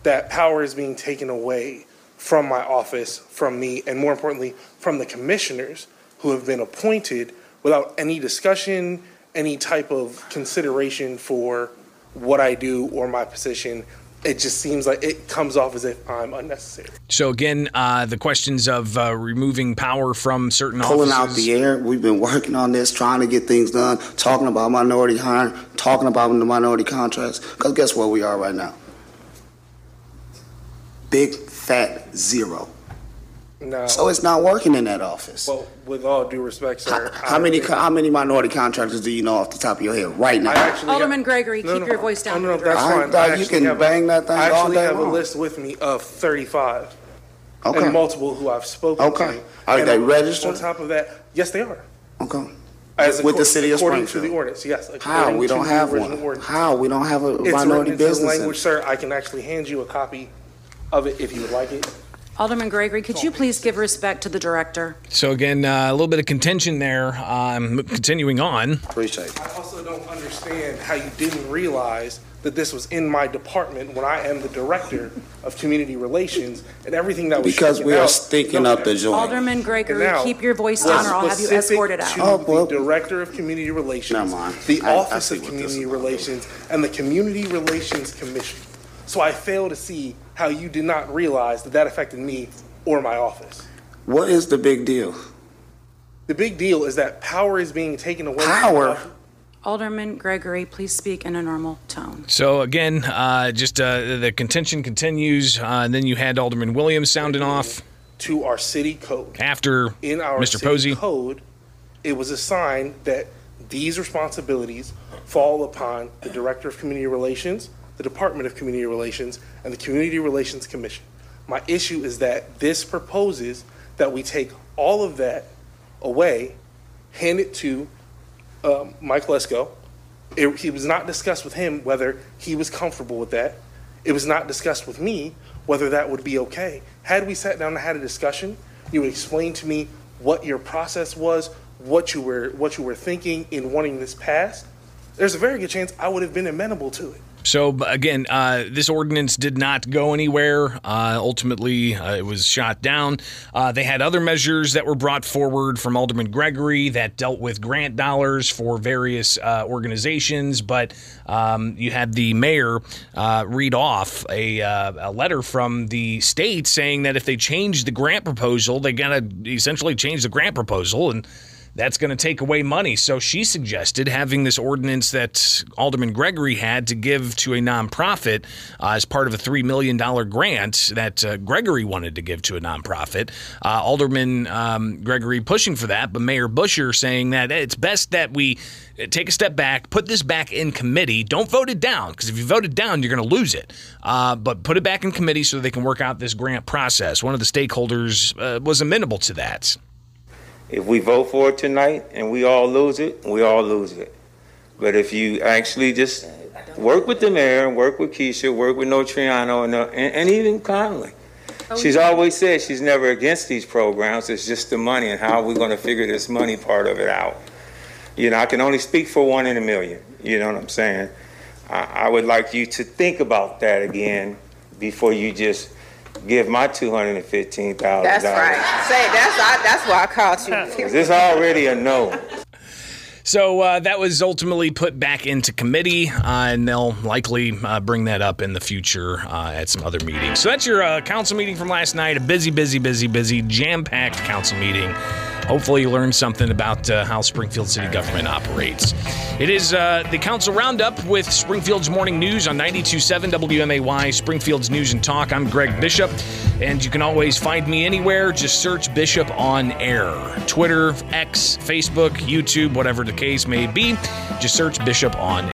that 0.04 0.30
power 0.30 0.63
is 0.63 0.73
being 0.73 0.95
taken 0.95 1.30
away 1.30 1.86
from 2.17 2.47
my 2.47 2.63
office, 2.63 3.17
from 3.19 3.60
me, 3.60 3.84
and 3.88 3.99
more 3.99 4.12
importantly, 4.12 4.54
from 4.80 4.97
the 4.97 5.06
commissioners 5.06 5.88
who 6.19 6.32
have 6.32 6.45
been 6.45 6.60
appointed 6.60 7.34
without 7.63 7.93
any 7.97 8.19
discussion, 8.19 9.01
any 9.34 9.58
type 9.58 9.91
of 9.91 10.23
consideration 10.30 11.17
for 11.17 11.71
what 12.13 12.39
I 12.39 12.56
do 12.56 12.88
or 12.89 13.08
my 13.08 13.25
position. 13.25 13.86
It 14.25 14.39
just 14.39 14.57
seems 14.59 14.88
like 14.88 15.03
it 15.03 15.27
comes 15.27 15.55
off 15.55 15.75
as 15.75 15.85
if 15.85 16.09
I'm 16.09 16.33
unnecessary. 16.33 16.89
So 17.09 17.29
again, 17.29 17.69
uh, 17.75 18.07
the 18.07 18.17
questions 18.17 18.67
of 18.67 18.97
uh, 18.97 19.15
removing 19.15 19.75
power 19.75 20.15
from 20.15 20.49
certain 20.49 20.81
Pulling 20.81 21.11
out 21.11 21.29
the 21.35 21.53
air. 21.53 21.77
We've 21.77 22.01
been 22.01 22.19
working 22.19 22.55
on 22.55 22.71
this, 22.71 22.91
trying 22.91 23.19
to 23.19 23.27
get 23.27 23.43
things 23.43 23.69
done, 23.69 23.99
talking 24.17 24.47
about 24.47 24.71
minority 24.71 25.17
hiring, 25.17 25.53
talking 25.77 26.07
about 26.07 26.29
the 26.29 26.43
minority 26.43 26.83
contracts. 26.83 27.38
Because 27.39 27.73
guess 27.73 27.95
where 27.95 28.07
we 28.07 28.23
are 28.23 28.35
right 28.35 28.55
now? 28.55 28.73
Big 31.11 31.35
fat 31.35 32.17
zero. 32.17 32.67
No. 33.65 33.88
So 33.88 34.08
it's 34.10 34.21
not 34.23 34.43
working 34.43 34.75
in 34.75 34.84
that 34.86 35.01
office. 35.01 35.47
Well, 35.47 35.65
with 35.86 36.06
all 36.06 36.28
due 36.28 36.41
respect, 36.41 36.82
sir. 36.82 37.12
How 37.13 37.39
many 37.39 37.60
how 37.60 37.89
many 37.89 38.10
minority 38.10 38.49
contractors 38.49 39.01
do 39.01 39.12
you 39.12 39.23
know 39.23 39.36
off 39.36 39.49
the 39.51 39.58
top 39.58 39.78
of 39.78 39.84
your 39.84 39.95
head 39.95 40.17
right 40.19 40.41
now? 40.41 40.51
I 40.51 40.54
actually 40.56 40.91
Alderman 40.91 41.23
Gregory, 41.23 41.63
No, 41.63 41.73
keep 41.73 41.82
no, 41.82 41.88
your 41.88 41.97
voice 41.97 42.21
down. 42.23 42.43
No, 42.43 42.56
no, 42.56 42.63
that's 42.63 42.80
I 42.80 42.91
fine. 43.01 43.12
thought 43.12 43.15
I 43.15 43.25
you 43.28 43.32
actually 43.41 43.47
can 43.47 43.65
have 43.65 43.78
a- 43.78 43.80
bang 43.80 44.08
that 44.08 44.28
thing 44.28 44.38
I 44.38 44.49
all 44.49 44.63
actually 44.63 44.75
day 44.78 44.84
have 44.84 44.97
a 44.99 45.01
long. 45.04 45.12
list 45.12 45.36
with 45.36 45.58
me 45.58 45.75
of 45.82 46.01
35. 46.01 46.93
Okay. 47.65 47.84
And 47.84 47.93
multiple 47.93 48.36
who 48.36 48.49
I've 48.49 48.65
spoken 48.65 49.04
to. 49.06 49.12
Okay. 49.23 49.39
Are 49.67 49.80
And 49.80 49.88
they 49.88 49.95
on- 49.95 50.06
registered? 50.06 50.54
On 50.54 50.60
top 50.60 50.80
of 50.80 50.89
that, 50.89 51.10
yes, 51.34 51.49
they 51.51 51.62
are. 51.62 51.80
Okay. 52.21 52.45
As 52.97 53.21
With 53.23 53.36
the 53.36 53.41
acco- 53.41 53.45
city 53.47 53.71
of 53.71 53.80
According 53.82 54.01
to 54.04 54.08
Springfield? 54.08 54.32
the 54.32 54.38
ordinance, 54.38 54.65
yes. 54.65 54.89
How? 55.01 55.19
according 55.21 55.38
We 55.39 55.47
to 55.47 55.54
don't 55.56 55.63
the 55.63 55.69
have 55.69 55.91
original 55.93 56.12
one. 56.17 56.21
ordinance. 56.23 56.47
How? 56.49 56.75
We 56.75 56.88
don't 56.88 57.06
have 57.08 57.23
a 57.23 57.36
It's 57.43 57.51
minority 57.51 57.71
written 57.73 57.91
into 57.93 58.04
the 58.04 58.10
business. 58.10 58.38
language, 58.38 58.58
sir. 58.60 58.84
I 58.86 58.95
can 58.95 59.12
actually 59.12 59.41
hand 59.41 59.67
you 59.67 59.82
a 59.82 59.86
copy 59.86 60.30
of 60.93 61.08
it 61.08 61.19
if 61.19 61.34
you 61.36 61.41
would 61.41 61.51
like 61.51 61.71
it. 61.73 61.86
Alderman 62.38 62.67
Gregory, 62.67 63.02
could 63.02 63.24
you 63.24 63.32
please 63.32 63.62
give 63.62 63.78
respect 63.78 64.24
to 64.24 64.30
the 64.30 64.39
director? 64.39 64.98
So 65.08 65.32
again, 65.32 65.63
uh, 65.63 65.88
a 65.89 65.93
little 65.93 66.08
bit 66.08 66.19
of 66.19 66.26
contention 66.26 66.80
there. 66.80 67.15
Um, 67.15 67.82
continuing 67.84 68.41
on. 68.41 68.74
Appreciate 68.74 69.28
it. 69.30 69.39
I 69.41 69.50
also 69.56 69.82
don't 69.84 70.06
understand 70.10 70.80
how 70.82 70.95
you 70.95 71.10
didn't 71.17 71.50
realize 71.50 72.19
that 72.43 72.54
this 72.54 72.74
was 72.74 72.88
in 72.88 73.08
my 73.10 73.26
department 73.26 73.93
when 73.95 74.04
I 74.04 74.19
am 74.28 74.41
the 74.41 74.50
director 74.50 75.12
of 75.43 75.58
community 75.58 75.95
relations 75.95 76.62
and 76.86 76.93
everything 76.93 77.30
that 77.30 77.41
was 77.41 77.56
Because 77.56 77.78
shaken 77.78 77.88
we 77.88 77.93
are 77.95 78.04
out- 78.04 78.10
stinking 78.10 78.65
up 78.65 78.84
the 78.84 78.95
joint. 78.95 79.15
Alderman 79.15 79.62
Gregory, 79.63 80.04
now, 80.04 80.21
keep 80.24 80.41
your 80.43 80.54
voice 80.54 80.84
down 80.84 81.06
or 81.06 81.13
I'll 81.13 81.28
have 81.30 81.39
you 81.39 81.45
specific 81.48 81.71
escorted 81.71 82.00
out. 82.02 82.13
to 82.15 82.21
Oh, 82.21 82.45
well- 82.45 82.65
the 82.65 82.76
Director 82.76 83.21
of 83.21 83.32
Community 83.32 83.71
Relations, 83.71 84.12
Never 84.12 84.30
mind. 84.30 84.56
the 84.67 84.82
I- 84.82 84.91
I 84.93 84.95
Office 84.98 85.26
see 85.28 85.36
of 85.38 85.41
what 85.43 85.52
this 85.54 85.71
Community 85.74 85.80
is 85.80 85.86
about. 85.88 85.93
Relations, 86.04 86.48
and 86.69 86.84
the 86.84 86.89
Community 86.89 87.45
Relations 87.48 88.12
Commission. 88.13 88.60
So 89.06 89.22
I 89.22 89.32
fail 89.32 89.70
to 89.70 89.76
see 89.76 90.15
how 90.34 90.48
you 90.48 90.70
did 90.70 90.84
not 90.86 91.13
realize 91.13 91.63
that 91.63 91.74
that 91.74 91.88
affected 91.88 92.20
me 92.20 92.50
or 92.86 93.02
my 93.02 93.15
office. 93.18 93.68
What 94.06 94.30
is 94.30 94.48
the 94.48 94.58
big 94.58 94.86
deal? 94.86 95.15
The 96.28 96.36
big 96.36 96.58
deal 96.58 96.84
is 96.86 96.96
that 96.96 97.22
power 97.22 97.60
is 97.60 97.72
being 97.72 97.98
taken 97.98 98.28
away. 98.28 98.44
Power? 98.46 98.89
us. 98.89 99.08
Alderman 99.63 100.18
Gregory, 100.18 100.65
please 100.65 100.96
speak 100.96 101.26
in 101.26 101.36
a 101.36 101.41
normal 101.41 101.80
tone. 101.88 102.26
So 102.28 102.62
again, 102.62 103.04
uh, 103.06 103.52
just 103.52 103.80
uh, 103.82 104.18
the 104.18 104.32
contention 104.32 104.84
continues. 104.84 105.58
Uh, 105.60 105.65
and 105.86 105.94
then 105.94 106.06
you 106.06 106.15
had 106.15 106.38
Alderman 106.38 106.74
Williams 106.74 107.10
sounding 107.10 107.41
off 107.41 107.82
To 108.20 108.44
our 108.44 108.58
city 108.60 108.96
code. 108.96 109.39
after 109.39 109.96
in 110.04 110.22
our 110.22 110.39
Mr. 110.39 110.54
city 110.60 110.65
Posey. 110.65 110.96
code, 110.96 111.41
it 112.04 112.13
was 112.15 112.30
a 112.30 112.38
sign 112.38 112.94
that 113.06 113.26
these 113.70 113.98
responsibilities 113.98 114.94
fall 115.26 115.63
upon 115.63 116.12
the 116.22 116.30
Director 116.30 116.68
of 116.68 116.78
Community 116.78 117.08
Relations, 117.08 117.70
the 117.97 118.03
Department 118.03 118.45
of 118.45 118.55
Community 118.55 118.86
Relations, 118.86 119.39
and 119.63 119.71
the 119.71 119.77
Community 119.77 120.19
Relations 120.19 120.67
Commission. 120.67 121.03
My 121.47 121.62
issue 121.67 122.03
is 122.03 122.19
that 122.19 122.60
this 122.60 122.84
proposes 122.84 123.63
that 123.97 124.12
we 124.12 124.23
take 124.23 124.51
all 124.75 125.03
of 125.03 125.17
that 125.17 125.45
away, 126.01 126.55
hand 127.13 127.39
it 127.39 127.53
to 127.55 127.88
um, 128.63 128.95
Mike 129.01 129.27
Lesko. 129.27 129.69
It, 130.36 130.73
was 130.73 130.86
not 130.86 131.08
discussed 131.08 131.45
with 131.45 131.53
him 131.53 131.84
whether 131.84 132.19
he 132.38 132.55
was 132.55 132.69
comfortable 132.69 133.19
with 133.19 133.31
that. 133.31 133.55
It 134.03 134.12
was 134.12 134.25
not 134.25 134.47
discussed 134.47 134.86
with 134.86 134.99
me 134.99 135.36
whether 135.65 135.89
that 135.91 136.10
would 136.10 136.23
be 136.23 136.38
okay. 136.39 136.81
Had 137.03 137.25
we 137.25 137.36
sat 137.36 137.58
down 137.58 137.69
and 137.69 137.77
had 137.77 137.95
a 137.95 137.99
discussion, 137.99 138.58
you 138.91 139.01
would 139.01 139.10
explain 139.10 139.53
to 139.53 139.65
me 139.65 139.88
what 140.19 140.45
your 140.45 140.60
process 140.60 141.15
was, 141.15 141.49
what 141.79 142.13
you 142.13 142.21
were 142.21 142.49
what 142.51 142.77
you 142.77 142.84
were 142.84 142.95
thinking 142.95 143.47
in 143.51 143.71
wanting 143.71 143.99
this 143.99 144.13
passed. 144.13 144.65
There's 145.15 145.36
a 145.36 145.38
very 145.38 145.60
good 145.60 145.69
chance 145.69 145.93
I 145.97 146.08
would 146.08 146.23
have 146.23 146.34
been 146.34 146.47
amenable 146.47 146.91
to 146.91 147.12
it. 147.12 147.21
So 147.45 147.77
again, 147.86 148.25
uh, 148.29 148.65
this 148.69 148.89
ordinance 148.89 149.38
did 149.38 149.58
not 149.58 149.88
go 149.89 150.13
anywhere. 150.13 150.79
Uh, 150.84 151.17
ultimately, 151.17 151.93
uh, 151.93 152.15
it 152.15 152.25
was 152.25 152.45
shot 152.45 152.81
down. 152.81 153.19
Uh, 153.53 153.71
they 153.71 153.84
had 153.84 154.01
other 154.01 154.19
measures 154.19 154.73
that 154.73 154.86
were 154.86 154.95
brought 154.95 155.23
forward 155.23 155.79
from 155.79 155.95
Alderman 155.95 156.31
Gregory 156.31 156.89
that 156.89 157.17
dealt 157.17 157.39
with 157.39 157.62
grant 157.62 157.95
dollars 157.95 158.49
for 158.49 158.79
various 158.79 159.38
uh, 159.38 159.63
organizations, 159.67 160.63
but 160.63 160.93
um, 161.27 161.75
you 161.77 161.91
had 161.91 162.13
the 162.13 162.34
mayor 162.34 162.79
uh, 163.13 163.45
read 163.47 163.75
off 163.75 164.25
a, 164.29 164.60
a 164.60 165.12
letter 165.13 165.43
from 165.43 165.88
the 165.88 166.19
state 166.21 166.65
saying 166.65 167.03
that 167.03 167.15
if 167.15 167.25
they 167.25 167.38
change 167.38 167.84
the 167.84 167.91
grant 167.91 168.25
proposal, 168.25 168.79
they 168.79 168.91
got 168.91 169.10
to 169.10 169.51
essentially 169.51 169.93
change 169.93 170.23
the 170.23 170.29
grant 170.29 170.55
proposal 170.55 171.12
and 171.12 171.27
that's 171.75 171.97
going 171.97 172.09
to 172.09 172.15
take 172.15 172.41
away 172.41 172.63
money. 172.63 172.95
So 172.95 173.19
she 173.19 173.43
suggested 173.43 174.07
having 174.07 174.43
this 174.43 174.57
ordinance 174.57 175.11
that 175.11 175.63
Alderman 175.77 176.13
Gregory 176.13 176.55
had 176.55 176.88
to 176.88 176.95
give 176.95 177.35
to 177.38 177.53
a 177.53 177.59
nonprofit 177.59 178.45
uh, 178.79 178.91
as 178.91 179.05
part 179.05 179.27
of 179.27 179.33
a 179.33 179.38
$3 179.38 179.63
million 179.63 179.97
grant 180.29 180.91
that 180.95 181.23
uh, 181.23 181.38
Gregory 181.38 181.83
wanted 181.83 182.15
to 182.15 182.21
give 182.21 182.41
to 182.43 182.55
a 182.55 182.61
nonprofit. 182.61 183.29
Uh, 183.63 183.81
Alderman 183.83 184.47
um, 184.47 185.03
Gregory 185.03 185.41
pushing 185.41 185.75
for 185.75 185.88
that, 185.88 186.13
but 186.13 186.21
Mayor 186.21 186.47
Buscher 186.47 186.95
saying 186.95 187.31
that 187.31 187.51
it's 187.51 187.75
best 187.75 188.11
that 188.11 188.33
we 188.33 188.57
take 189.09 189.27
a 189.27 189.31
step 189.31 189.55
back, 189.55 189.89
put 189.89 190.05
this 190.05 190.21
back 190.21 190.53
in 190.53 190.71
committee. 190.71 191.23
Don't 191.23 191.49
vote 191.49 191.69
it 191.69 191.81
down, 191.81 192.11
because 192.11 192.29
if 192.29 192.38
you 192.38 192.45
vote 192.45 192.63
it 192.63 192.73
down, 192.73 193.03
you're 193.03 193.13
going 193.13 193.27
to 193.27 193.35
lose 193.35 193.53
it. 193.53 193.73
Uh, 194.01 194.35
but 194.35 194.63
put 194.63 194.77
it 194.77 194.83
back 194.83 195.03
in 195.03 195.11
committee 195.11 195.43
so 195.43 195.59
they 195.59 195.71
can 195.71 195.83
work 195.83 195.99
out 195.99 196.19
this 196.19 196.33
grant 196.33 196.65
process. 196.65 197.21
One 197.21 197.33
of 197.33 197.39
the 197.39 197.45
stakeholders 197.45 198.33
uh, 198.39 198.61
was 198.61 198.79
amenable 198.79 199.17
to 199.19 199.33
that. 199.33 199.75
If 200.69 200.86
we 200.86 200.99
vote 200.99 201.25
for 201.25 201.49
it 201.49 201.58
tonight 201.58 202.06
and 202.12 202.32
we 202.32 202.43
all 202.43 202.67
lose 202.67 202.99
it, 202.99 203.23
we 203.25 203.41
all 203.41 203.63
lose 203.63 203.93
it. 203.93 204.13
But 204.80 204.95
if 204.95 205.13
you 205.13 205.41
actually 205.41 205.93
just 205.93 206.28
work 206.78 207.08
with 207.08 207.19
the 207.19 207.32
mayor 207.32 207.67
and 207.67 207.78
work 207.78 207.99
with 207.99 208.12
Keisha, 208.12 208.54
work 208.54 208.78
with 208.78 208.88
Notariano 208.88 209.63
and, 209.63 209.75
uh, 209.75 209.88
and, 209.93 210.13
and 210.15 210.30
even 210.30 210.60
Conley. 210.60 211.12
She's 211.78 211.97
always 211.97 212.36
said 212.36 212.62
she's 212.62 212.82
never 212.82 213.10
against 213.10 213.47
these 213.47 213.65
programs. 213.65 214.30
It's 214.30 214.45
just 214.45 214.69
the 214.69 214.78
money 214.78 215.10
and 215.10 215.19
how 215.19 215.39
are 215.39 215.43
we 215.43 215.56
going 215.56 215.71
to 215.71 215.78
figure 215.78 216.06
this 216.06 216.30
money 216.30 216.58
part 216.58 216.86
of 216.86 216.99
it 216.99 217.10
out. 217.10 217.38
You 218.15 218.30
know, 218.30 218.38
I 218.38 218.45
can 218.45 218.62
only 218.62 218.78
speak 218.78 219.08
for 219.08 219.28
one 219.28 219.47
in 219.47 219.58
a 219.58 219.62
million. 219.62 220.01
You 220.23 220.39
know 220.39 220.47
what 220.47 220.62
I'm 220.62 220.69
saying? 220.69 221.10
I, 221.69 221.84
I 221.84 222.10
would 222.10 222.25
like 222.25 222.54
you 222.54 222.65
to 222.67 222.84
think 222.84 223.19
about 223.19 223.60
that 223.62 223.82
again 223.82 224.38
before 224.80 225.12
you 225.12 225.32
just 225.32 225.74
give 226.28 226.47
my 226.47 226.67
two 226.67 226.91
hundred 226.91 227.17
and 227.17 227.25
fifteen 227.25 227.75
thousand 227.75 228.04
That's 228.06 228.23
dollars. 228.23 228.38
right. 228.39 228.86
Say, 228.88 229.08
that's, 229.13 229.39
I, 229.39 229.62
that's 229.63 229.88
why 229.88 230.04
I 230.04 230.08
called 230.08 230.47
you. 230.78 230.86
Is 230.86 230.91
this 230.91 231.10
already 231.10 231.67
a 231.67 231.75
no? 231.75 232.19
So 233.23 233.60
uh, 233.62 233.80
that 233.80 233.97
was 233.99 234.21
ultimately 234.21 234.69
put 234.69 234.99
back 234.99 235.25
into 235.25 235.51
committee, 235.51 236.10
uh, 236.10 236.21
and 236.23 236.67
they'll 236.67 236.91
likely 237.04 237.58
uh, 237.63 237.80
bring 237.80 238.06
that 238.06 238.21
up 238.21 238.39
in 238.39 238.54
the 238.54 238.60
future 238.60 239.21
uh, 239.25 239.51
at 239.51 239.67
some 239.67 239.84
other 239.84 239.97
meetings. 240.06 240.39
So 240.39 240.49
that's 240.49 240.67
your 240.67 240.84
uh, 240.84 241.01
council 241.01 241.36
meeting 241.36 241.56
from 241.56 241.67
last 241.67 241.95
night. 241.95 242.17
A 242.17 242.19
busy, 242.19 242.51
busy, 242.51 242.78
busy, 242.78 243.08
busy, 243.08 243.41
jam 243.41 243.84
packed 243.84 244.17
council 244.17 244.60
meeting. 244.60 244.93
Hopefully, 245.47 245.81
you 245.81 245.91
learned 245.91 246.15
something 246.15 246.49
about 246.49 246.89
uh, 246.89 247.05
how 247.05 247.21
Springfield 247.21 247.67
city 247.67 247.88
government 247.88 248.27
operates. 248.27 248.93
It 249.39 249.49
is 249.49 249.73
uh, 249.73 250.03
the 250.10 250.17
council 250.17 250.53
roundup 250.53 251.03
with 251.05 251.31
Springfield's 251.31 251.89
morning 251.89 252.17
news 252.19 252.47
on 252.47 252.58
92.7 252.58 253.31
WMAY, 253.31 254.13
Springfield's 254.13 254.69
News 254.69 254.93
and 254.93 255.03
Talk. 255.03 255.31
I'm 255.31 255.49
Greg 255.49 255.79
Bishop, 255.79 256.10
and 256.62 256.84
you 256.84 256.89
can 256.89 257.01
always 257.01 257.38
find 257.38 257.67
me 257.67 257.86
anywhere. 257.86 258.31
Just 258.31 258.62
search 258.62 258.93
Bishop 258.95 259.29
on 259.31 259.71
Air. 259.73 260.13
Twitter, 260.47 260.95
X, 261.12 261.58
Facebook, 261.62 262.12
YouTube, 262.12 262.73
whatever 262.73 263.03
the 263.03 263.13
case 263.13 263.47
may 263.47 263.67
be. 263.67 263.95
Just 264.39 264.55
search 264.55 264.84
Bishop 264.84 265.15
on 265.17 265.51